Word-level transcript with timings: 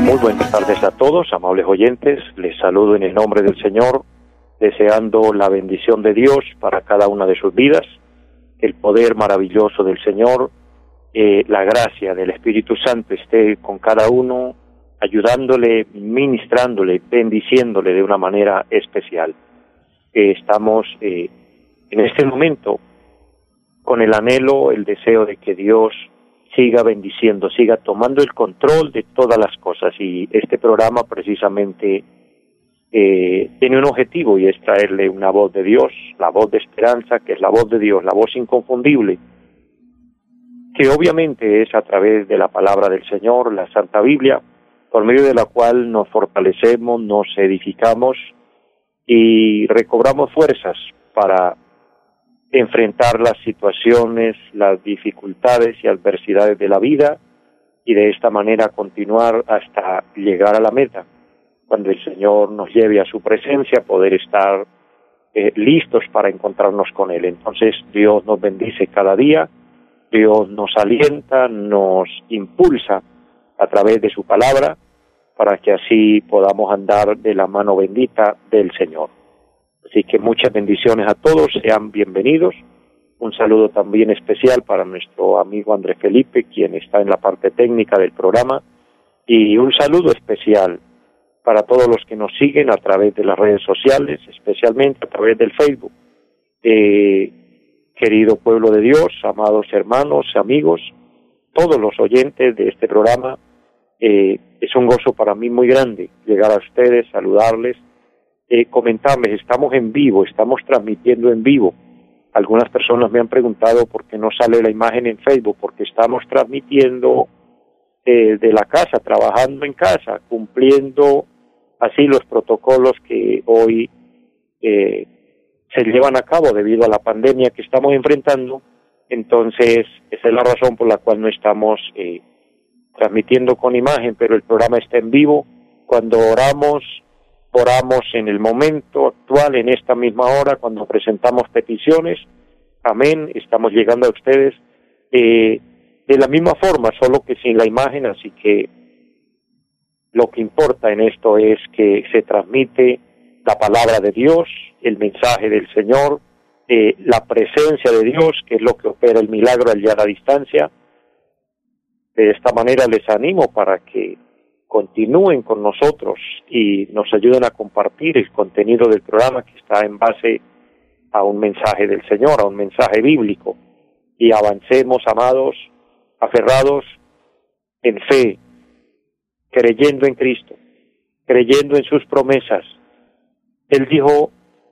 muy 0.00 0.18
buenas 0.18 0.50
tardes 0.50 0.82
a 0.82 0.90
todos, 0.90 1.32
amables 1.32 1.64
oyentes. 1.66 2.18
Les 2.36 2.56
saludo 2.58 2.96
en 2.96 3.04
el 3.04 3.14
nombre 3.14 3.42
del 3.42 3.56
Señor, 3.62 4.02
deseando 4.58 5.32
la 5.32 5.48
bendición 5.48 6.02
de 6.02 6.14
Dios 6.14 6.38
para 6.58 6.80
cada 6.80 7.06
una 7.06 7.26
de 7.26 7.36
sus 7.36 7.54
vidas, 7.54 7.86
el 8.58 8.74
poder 8.74 9.14
maravilloso 9.14 9.84
del 9.84 10.02
Señor, 10.02 10.50
eh, 11.14 11.44
la 11.46 11.62
gracia 11.64 12.14
del 12.14 12.30
Espíritu 12.30 12.74
Santo 12.76 13.14
esté 13.14 13.56
con 13.58 13.78
cada 13.78 14.10
uno, 14.10 14.56
ayudándole, 15.00 15.86
ministrándole, 15.94 17.00
bendiciéndole 17.08 17.92
de 17.94 18.02
una 18.02 18.18
manera 18.18 18.66
especial. 18.70 19.34
Eh, 20.12 20.32
estamos 20.32 20.86
eh, 21.00 21.30
en 21.90 22.00
este 22.00 22.26
momento 22.26 22.80
con 23.82 24.02
el 24.02 24.12
anhelo, 24.12 24.72
el 24.72 24.84
deseo 24.84 25.24
de 25.24 25.36
que 25.36 25.54
Dios 25.54 25.92
siga 26.54 26.82
bendiciendo, 26.82 27.48
siga 27.50 27.76
tomando 27.76 28.22
el 28.22 28.32
control 28.32 28.92
de 28.92 29.04
todas 29.14 29.38
las 29.38 29.56
cosas. 29.58 29.94
Y 29.98 30.28
este 30.32 30.58
programa 30.58 31.04
precisamente 31.04 32.04
eh, 32.92 33.50
tiene 33.60 33.78
un 33.78 33.84
objetivo 33.84 34.38
y 34.38 34.48
es 34.48 34.60
traerle 34.62 35.08
una 35.08 35.30
voz 35.30 35.52
de 35.52 35.62
Dios, 35.62 35.92
la 36.18 36.30
voz 36.30 36.50
de 36.50 36.58
esperanza, 36.58 37.20
que 37.20 37.34
es 37.34 37.40
la 37.40 37.48
voz 37.48 37.68
de 37.70 37.78
Dios, 37.78 38.02
la 38.04 38.12
voz 38.12 38.34
inconfundible, 38.34 39.18
que 40.74 40.88
obviamente 40.88 41.62
es 41.62 41.74
a 41.74 41.82
través 41.82 42.26
de 42.26 42.36
la 42.36 42.48
palabra 42.48 42.88
del 42.88 43.08
Señor, 43.08 43.52
la 43.52 43.70
Santa 43.72 44.00
Biblia, 44.00 44.40
por 44.90 45.04
medio 45.04 45.22
de 45.22 45.34
la 45.34 45.44
cual 45.44 45.92
nos 45.92 46.08
fortalecemos, 46.08 47.00
nos 47.00 47.26
edificamos 47.36 48.16
y 49.06 49.68
recobramos 49.68 50.32
fuerzas 50.32 50.76
para 51.14 51.56
enfrentar 52.52 53.20
las 53.20 53.38
situaciones, 53.44 54.36
las 54.52 54.82
dificultades 54.82 55.76
y 55.82 55.88
adversidades 55.88 56.58
de 56.58 56.68
la 56.68 56.78
vida 56.78 57.18
y 57.84 57.94
de 57.94 58.10
esta 58.10 58.30
manera 58.30 58.68
continuar 58.68 59.44
hasta 59.46 60.04
llegar 60.16 60.56
a 60.56 60.60
la 60.60 60.70
meta. 60.70 61.04
Cuando 61.66 61.90
el 61.90 62.02
Señor 62.04 62.50
nos 62.50 62.68
lleve 62.74 63.00
a 63.00 63.04
su 63.04 63.20
presencia, 63.20 63.82
poder 63.86 64.14
estar 64.14 64.66
eh, 65.32 65.52
listos 65.54 66.02
para 66.12 66.28
encontrarnos 66.28 66.88
con 66.92 67.10
Él. 67.12 67.24
Entonces 67.24 67.76
Dios 67.92 68.24
nos 68.24 68.40
bendice 68.40 68.88
cada 68.88 69.14
día, 69.14 69.48
Dios 70.10 70.48
nos 70.48 70.72
alienta, 70.76 71.46
nos 71.46 72.08
impulsa 72.28 73.02
a 73.58 73.66
través 73.68 74.00
de 74.00 74.10
su 74.10 74.24
palabra 74.24 74.76
para 75.36 75.58
que 75.58 75.72
así 75.72 76.20
podamos 76.22 76.72
andar 76.72 77.16
de 77.16 77.34
la 77.34 77.46
mano 77.46 77.76
bendita 77.76 78.36
del 78.50 78.72
Señor. 78.72 79.19
Así 79.90 80.04
que 80.04 80.20
muchas 80.20 80.52
bendiciones 80.52 81.08
a 81.08 81.14
todos, 81.14 81.48
sean 81.60 81.90
bienvenidos. 81.90 82.54
Un 83.18 83.32
saludo 83.32 83.70
también 83.70 84.10
especial 84.10 84.62
para 84.62 84.84
nuestro 84.84 85.40
amigo 85.40 85.74
Andrés 85.74 85.98
Felipe, 85.98 86.44
quien 86.44 86.76
está 86.76 87.00
en 87.00 87.08
la 87.08 87.16
parte 87.16 87.50
técnica 87.50 87.98
del 87.98 88.12
programa. 88.12 88.62
Y 89.26 89.58
un 89.58 89.72
saludo 89.72 90.12
especial 90.12 90.78
para 91.42 91.62
todos 91.62 91.88
los 91.88 92.04
que 92.06 92.14
nos 92.14 92.30
siguen 92.38 92.70
a 92.70 92.76
través 92.76 93.16
de 93.16 93.24
las 93.24 93.36
redes 93.36 93.62
sociales, 93.62 94.20
especialmente 94.28 95.00
a 95.04 95.08
través 95.08 95.36
del 95.36 95.50
Facebook. 95.54 95.92
Eh, 96.62 97.32
querido 97.96 98.36
pueblo 98.36 98.70
de 98.70 98.82
Dios, 98.82 99.08
amados 99.24 99.66
hermanos, 99.72 100.26
amigos, 100.36 100.80
todos 101.52 101.80
los 101.80 101.98
oyentes 101.98 102.54
de 102.54 102.68
este 102.68 102.86
programa, 102.86 103.40
eh, 103.98 104.38
es 104.60 104.76
un 104.76 104.86
gozo 104.86 105.14
para 105.14 105.34
mí 105.34 105.50
muy 105.50 105.66
grande 105.66 106.10
llegar 106.26 106.52
a 106.52 106.58
ustedes, 106.58 107.10
saludarles 107.10 107.76
eh, 108.50 108.66
comentarles, 108.66 109.40
estamos 109.40 109.72
en 109.74 109.92
vivo, 109.92 110.24
estamos 110.24 110.60
transmitiendo 110.66 111.32
en 111.32 111.42
vivo. 111.42 111.72
Algunas 112.32 112.68
personas 112.68 113.10
me 113.10 113.20
han 113.20 113.28
preguntado 113.28 113.86
por 113.86 114.04
qué 114.04 114.18
no 114.18 114.28
sale 114.36 114.60
la 114.60 114.70
imagen 114.70 115.06
en 115.06 115.18
Facebook, 115.18 115.56
porque 115.60 115.84
estamos 115.84 116.24
transmitiendo 116.28 117.28
eh, 118.04 118.38
de 118.38 118.52
la 118.52 118.64
casa, 118.64 118.98
trabajando 118.98 119.64
en 119.64 119.72
casa, 119.72 120.20
cumpliendo 120.28 121.26
así 121.78 122.02
los 122.06 122.24
protocolos 122.26 122.94
que 123.06 123.42
hoy 123.46 123.88
eh, 124.60 125.06
se 125.74 125.84
llevan 125.84 126.16
a 126.16 126.22
cabo 126.22 126.52
debido 126.52 126.84
a 126.84 126.88
la 126.88 126.98
pandemia 126.98 127.50
que 127.50 127.62
estamos 127.62 127.92
enfrentando. 127.92 128.62
Entonces, 129.08 129.86
esa 130.10 130.28
es 130.28 130.34
la 130.34 130.42
razón 130.42 130.76
por 130.76 130.88
la 130.88 130.98
cual 130.98 131.20
no 131.20 131.28
estamos 131.28 131.80
eh, 131.94 132.20
transmitiendo 132.96 133.56
con 133.56 133.76
imagen, 133.76 134.16
pero 134.16 134.34
el 134.34 134.42
programa 134.42 134.78
está 134.78 134.98
en 134.98 135.10
vivo. 135.10 135.46
Cuando 135.86 136.18
oramos, 136.18 136.82
oramos 137.52 138.00
en 138.14 138.28
el 138.28 138.38
momento 138.38 139.08
actual, 139.08 139.56
en 139.56 139.68
esta 139.68 139.94
misma 139.94 140.26
hora, 140.26 140.56
cuando 140.56 140.86
presentamos 140.86 141.48
peticiones. 141.52 142.18
Amén, 142.82 143.30
estamos 143.34 143.72
llegando 143.72 144.06
a 144.06 144.10
ustedes 144.10 144.54
eh, 145.12 145.60
de 146.06 146.18
la 146.18 146.28
misma 146.28 146.54
forma, 146.54 146.90
solo 147.00 147.20
que 147.24 147.36
sin 147.36 147.56
la 147.56 147.66
imagen, 147.66 148.06
así 148.06 148.30
que 148.30 148.68
lo 150.12 150.30
que 150.30 150.40
importa 150.40 150.90
en 150.90 151.00
esto 151.00 151.38
es 151.38 151.58
que 151.72 152.04
se 152.10 152.22
transmite 152.22 153.00
la 153.44 153.56
palabra 153.56 154.00
de 154.00 154.10
Dios, 154.10 154.48
el 154.82 154.98
mensaje 154.98 155.48
del 155.48 155.72
Señor, 155.72 156.20
eh, 156.68 156.94
la 157.00 157.24
presencia 157.24 157.90
de 157.90 158.04
Dios, 158.04 158.32
que 158.46 158.56
es 158.56 158.62
lo 158.62 158.76
que 158.76 158.88
opera 158.88 159.20
el 159.20 159.28
milagro 159.28 159.70
allá 159.70 159.92
a 159.92 159.96
la 159.96 160.04
distancia. 160.04 160.70
De 162.14 162.30
esta 162.30 162.52
manera 162.52 162.86
les 162.86 163.08
animo 163.08 163.52
para 163.52 163.78
que 163.80 164.16
continúen 164.70 165.42
con 165.42 165.64
nosotros 165.64 166.20
y 166.48 166.86
nos 166.92 167.12
ayuden 167.12 167.44
a 167.44 167.50
compartir 167.50 168.16
el 168.16 168.30
contenido 168.30 168.88
del 168.88 169.02
programa 169.02 169.42
que 169.42 169.58
está 169.58 169.84
en 169.84 169.98
base 169.98 170.40
a 171.10 171.24
un 171.24 171.40
mensaje 171.40 171.88
del 171.88 172.06
Señor, 172.08 172.40
a 172.40 172.46
un 172.46 172.54
mensaje 172.54 173.02
bíblico, 173.02 173.56
y 174.16 174.30
avancemos, 174.30 175.02
amados, 175.06 175.56
aferrados 176.20 176.84
en 177.82 177.98
fe, 178.08 178.38
creyendo 179.50 180.06
en 180.06 180.14
Cristo, 180.14 180.54
creyendo 181.26 181.76
en 181.76 181.82
sus 181.82 182.06
promesas. 182.06 182.64
Él 183.70 183.88
dijo, 183.90 184.30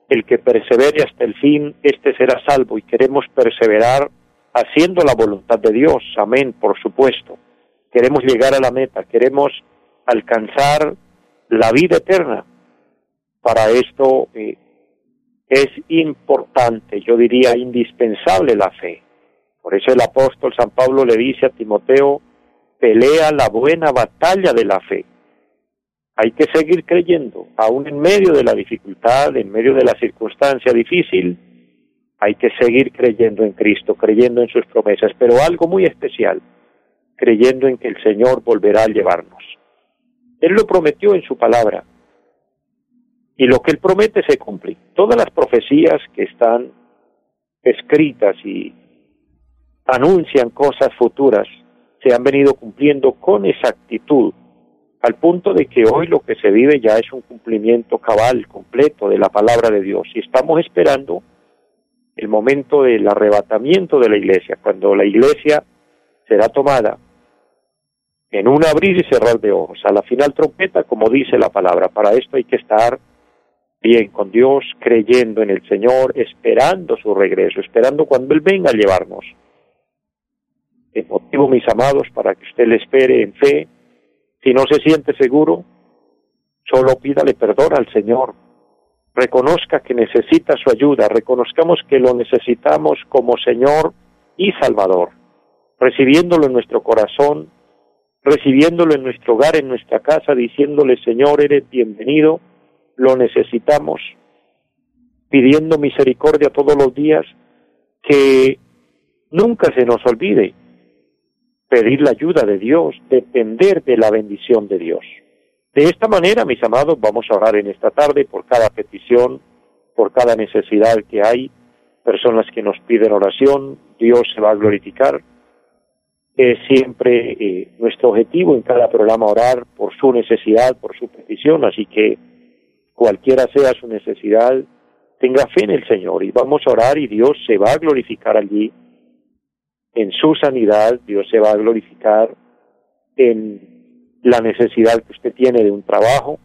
el 0.08 0.24
que 0.24 0.38
persevere 0.38 1.02
hasta 1.02 1.24
el 1.24 1.34
fin, 1.40 1.74
éste 1.82 2.16
será 2.16 2.40
salvo, 2.46 2.78
y 2.78 2.82
queremos 2.82 3.24
perseverar 3.34 4.08
haciendo 4.54 5.02
la 5.04 5.16
voluntad 5.16 5.58
de 5.58 5.72
Dios, 5.72 6.04
amén, 6.16 6.52
por 6.52 6.80
supuesto. 6.80 7.36
Queremos 7.90 8.22
llegar 8.22 8.54
a 8.54 8.60
la 8.60 8.70
meta, 8.70 9.02
queremos 9.02 9.50
alcanzar 10.08 10.94
la 11.50 11.70
vida 11.70 11.98
eterna. 11.98 12.44
Para 13.42 13.68
esto 13.70 14.28
eh, 14.34 14.56
es 15.48 15.68
importante, 15.88 17.00
yo 17.06 17.16
diría 17.16 17.56
indispensable 17.56 18.56
la 18.56 18.70
fe. 18.70 19.02
Por 19.62 19.74
eso 19.74 19.92
el 19.92 20.00
apóstol 20.00 20.54
San 20.58 20.70
Pablo 20.70 21.04
le 21.04 21.16
dice 21.16 21.46
a 21.46 21.50
Timoteo, 21.50 22.22
pelea 22.80 23.30
la 23.32 23.48
buena 23.50 23.92
batalla 23.92 24.52
de 24.52 24.64
la 24.64 24.80
fe. 24.80 25.04
Hay 26.16 26.32
que 26.32 26.46
seguir 26.52 26.84
creyendo, 26.84 27.48
aún 27.56 27.86
en 27.86 28.00
medio 28.00 28.32
de 28.32 28.44
la 28.44 28.54
dificultad, 28.54 29.36
en 29.36 29.52
medio 29.52 29.74
de 29.74 29.84
la 29.84 29.92
circunstancia 30.00 30.72
difícil, 30.72 31.38
hay 32.18 32.34
que 32.34 32.48
seguir 32.58 32.92
creyendo 32.92 33.44
en 33.44 33.52
Cristo, 33.52 33.94
creyendo 33.94 34.42
en 34.42 34.48
sus 34.48 34.64
promesas, 34.66 35.12
pero 35.18 35.40
algo 35.40 35.68
muy 35.68 35.84
especial, 35.84 36.40
creyendo 37.16 37.68
en 37.68 37.76
que 37.76 37.88
el 37.88 38.02
Señor 38.02 38.42
volverá 38.42 38.84
a 38.84 38.88
llevarnos. 38.88 39.58
Él 40.40 40.52
lo 40.52 40.66
prometió 40.66 41.14
en 41.14 41.22
su 41.22 41.36
palabra. 41.36 41.84
Y 43.36 43.46
lo 43.46 43.60
que 43.60 43.72
Él 43.72 43.78
promete 43.78 44.22
se 44.28 44.38
cumple. 44.38 44.76
Todas 44.94 45.16
las 45.16 45.30
profecías 45.30 46.00
que 46.14 46.24
están 46.24 46.72
escritas 47.62 48.36
y 48.44 48.74
anuncian 49.86 50.50
cosas 50.50 50.90
futuras 50.98 51.46
se 52.02 52.14
han 52.14 52.22
venido 52.22 52.54
cumpliendo 52.54 53.12
con 53.12 53.44
exactitud, 53.46 54.32
al 55.00 55.14
punto 55.14 55.54
de 55.54 55.66
que 55.66 55.84
hoy 55.90 56.06
lo 56.06 56.20
que 56.20 56.34
se 56.36 56.50
vive 56.50 56.80
ya 56.80 56.96
es 56.96 57.12
un 57.12 57.22
cumplimiento 57.22 57.98
cabal, 57.98 58.46
completo 58.46 59.08
de 59.08 59.18
la 59.18 59.28
palabra 59.28 59.70
de 59.70 59.80
Dios. 59.80 60.06
Y 60.14 60.20
estamos 60.20 60.60
esperando 60.60 61.22
el 62.16 62.28
momento 62.28 62.82
del 62.82 63.06
arrebatamiento 63.08 63.98
de 63.98 64.08
la 64.08 64.16
iglesia, 64.16 64.58
cuando 64.60 64.94
la 64.94 65.04
iglesia 65.04 65.62
será 66.26 66.48
tomada 66.48 66.98
en 68.30 68.48
un 68.48 68.64
abrir 68.64 68.96
y 68.96 69.08
cerrar 69.08 69.40
de 69.40 69.52
ojos. 69.52 69.80
A 69.84 69.92
la 69.92 70.02
final 70.02 70.34
trompeta, 70.34 70.84
como 70.84 71.08
dice 71.08 71.38
la 71.38 71.48
palabra, 71.48 71.88
para 71.88 72.12
esto 72.12 72.36
hay 72.36 72.44
que 72.44 72.56
estar 72.56 72.98
bien 73.80 74.08
con 74.08 74.30
Dios, 74.30 74.64
creyendo 74.80 75.42
en 75.42 75.50
el 75.50 75.66
Señor, 75.68 76.12
esperando 76.16 76.96
su 76.96 77.14
regreso, 77.14 77.60
esperando 77.60 78.06
cuando 78.06 78.34
Él 78.34 78.40
venga 78.40 78.70
a 78.70 78.76
llevarnos. 78.76 79.24
El 80.92 81.06
motivo, 81.06 81.48
mis 81.48 81.66
amados, 81.68 82.08
para 82.12 82.34
que 82.34 82.44
usted 82.44 82.66
le 82.66 82.76
espere 82.76 83.22
en 83.22 83.34
fe. 83.34 83.68
Si 84.42 84.52
no 84.52 84.64
se 84.70 84.80
siente 84.80 85.14
seguro, 85.16 85.64
solo 86.64 86.96
pídale 87.00 87.34
perdón 87.34 87.74
al 87.76 87.90
Señor. 87.92 88.34
Reconozca 89.14 89.80
que 89.80 89.94
necesita 89.94 90.54
su 90.62 90.70
ayuda, 90.70 91.08
reconozcamos 91.08 91.80
que 91.88 91.98
lo 91.98 92.14
necesitamos 92.14 92.98
como 93.08 93.36
Señor 93.36 93.92
y 94.36 94.52
Salvador, 94.60 95.10
recibiéndolo 95.80 96.46
en 96.46 96.52
nuestro 96.52 96.82
corazón, 96.82 97.50
recibiéndolo 98.22 98.94
en 98.94 99.02
nuestro 99.02 99.34
hogar, 99.34 99.56
en 99.56 99.68
nuestra 99.68 100.00
casa, 100.00 100.34
diciéndole, 100.34 100.96
Señor, 101.04 101.42
eres 101.42 101.68
bienvenido, 101.70 102.40
lo 102.96 103.16
necesitamos, 103.16 104.00
pidiendo 105.30 105.78
misericordia 105.78 106.50
todos 106.50 106.76
los 106.76 106.94
días, 106.94 107.24
que 108.02 108.58
nunca 109.30 109.72
se 109.74 109.84
nos 109.84 110.04
olvide 110.06 110.54
pedir 111.68 112.00
la 112.00 112.10
ayuda 112.10 112.42
de 112.42 112.58
Dios, 112.58 112.96
depender 113.10 113.84
de 113.84 113.96
la 113.96 114.10
bendición 114.10 114.68
de 114.68 114.78
Dios. 114.78 115.04
De 115.74 115.84
esta 115.84 116.08
manera, 116.08 116.44
mis 116.44 116.62
amados, 116.64 116.98
vamos 116.98 117.26
a 117.30 117.36
orar 117.36 117.56
en 117.56 117.66
esta 117.66 117.90
tarde 117.90 118.24
por 118.24 118.46
cada 118.46 118.70
petición, 118.70 119.40
por 119.94 120.12
cada 120.12 120.34
necesidad 120.34 120.96
que 121.08 121.22
hay, 121.22 121.50
personas 122.04 122.46
que 122.54 122.62
nos 122.62 122.78
piden 122.86 123.12
oración, 123.12 123.78
Dios 123.98 124.22
se 124.34 124.40
va 124.40 124.52
a 124.52 124.54
glorificar. 124.54 125.22
Es 126.38 126.56
siempre 126.68 127.32
eh, 127.32 127.68
nuestro 127.80 128.10
objetivo 128.10 128.54
en 128.54 128.62
cada 128.62 128.88
programa 128.88 129.26
orar 129.26 129.66
por 129.76 129.92
su 129.98 130.12
necesidad, 130.12 130.78
por 130.80 130.96
su 130.96 131.08
petición, 131.08 131.64
así 131.64 131.84
que 131.86 132.16
cualquiera 132.94 133.46
sea 133.52 133.72
su 133.72 133.88
necesidad, 133.88 134.54
tenga 135.18 135.48
fe 135.48 135.64
en 135.64 135.70
el 135.70 135.86
Señor 135.88 136.22
y 136.22 136.30
vamos 136.30 136.62
a 136.64 136.70
orar 136.70 136.96
y 136.96 137.08
Dios 137.08 137.32
se 137.44 137.58
va 137.58 137.72
a 137.72 137.78
glorificar 137.78 138.36
allí. 138.36 138.72
En 139.94 140.12
su 140.12 140.36
sanidad, 140.36 141.00
Dios 141.04 141.26
se 141.28 141.40
va 141.40 141.50
a 141.50 141.56
glorificar 141.56 142.30
en 143.16 144.20
la 144.22 144.38
necesidad 144.38 145.02
que 145.02 145.12
usted 145.12 145.34
tiene 145.34 145.64
de 145.64 145.72
un 145.72 145.82
trabajo, 145.82 146.38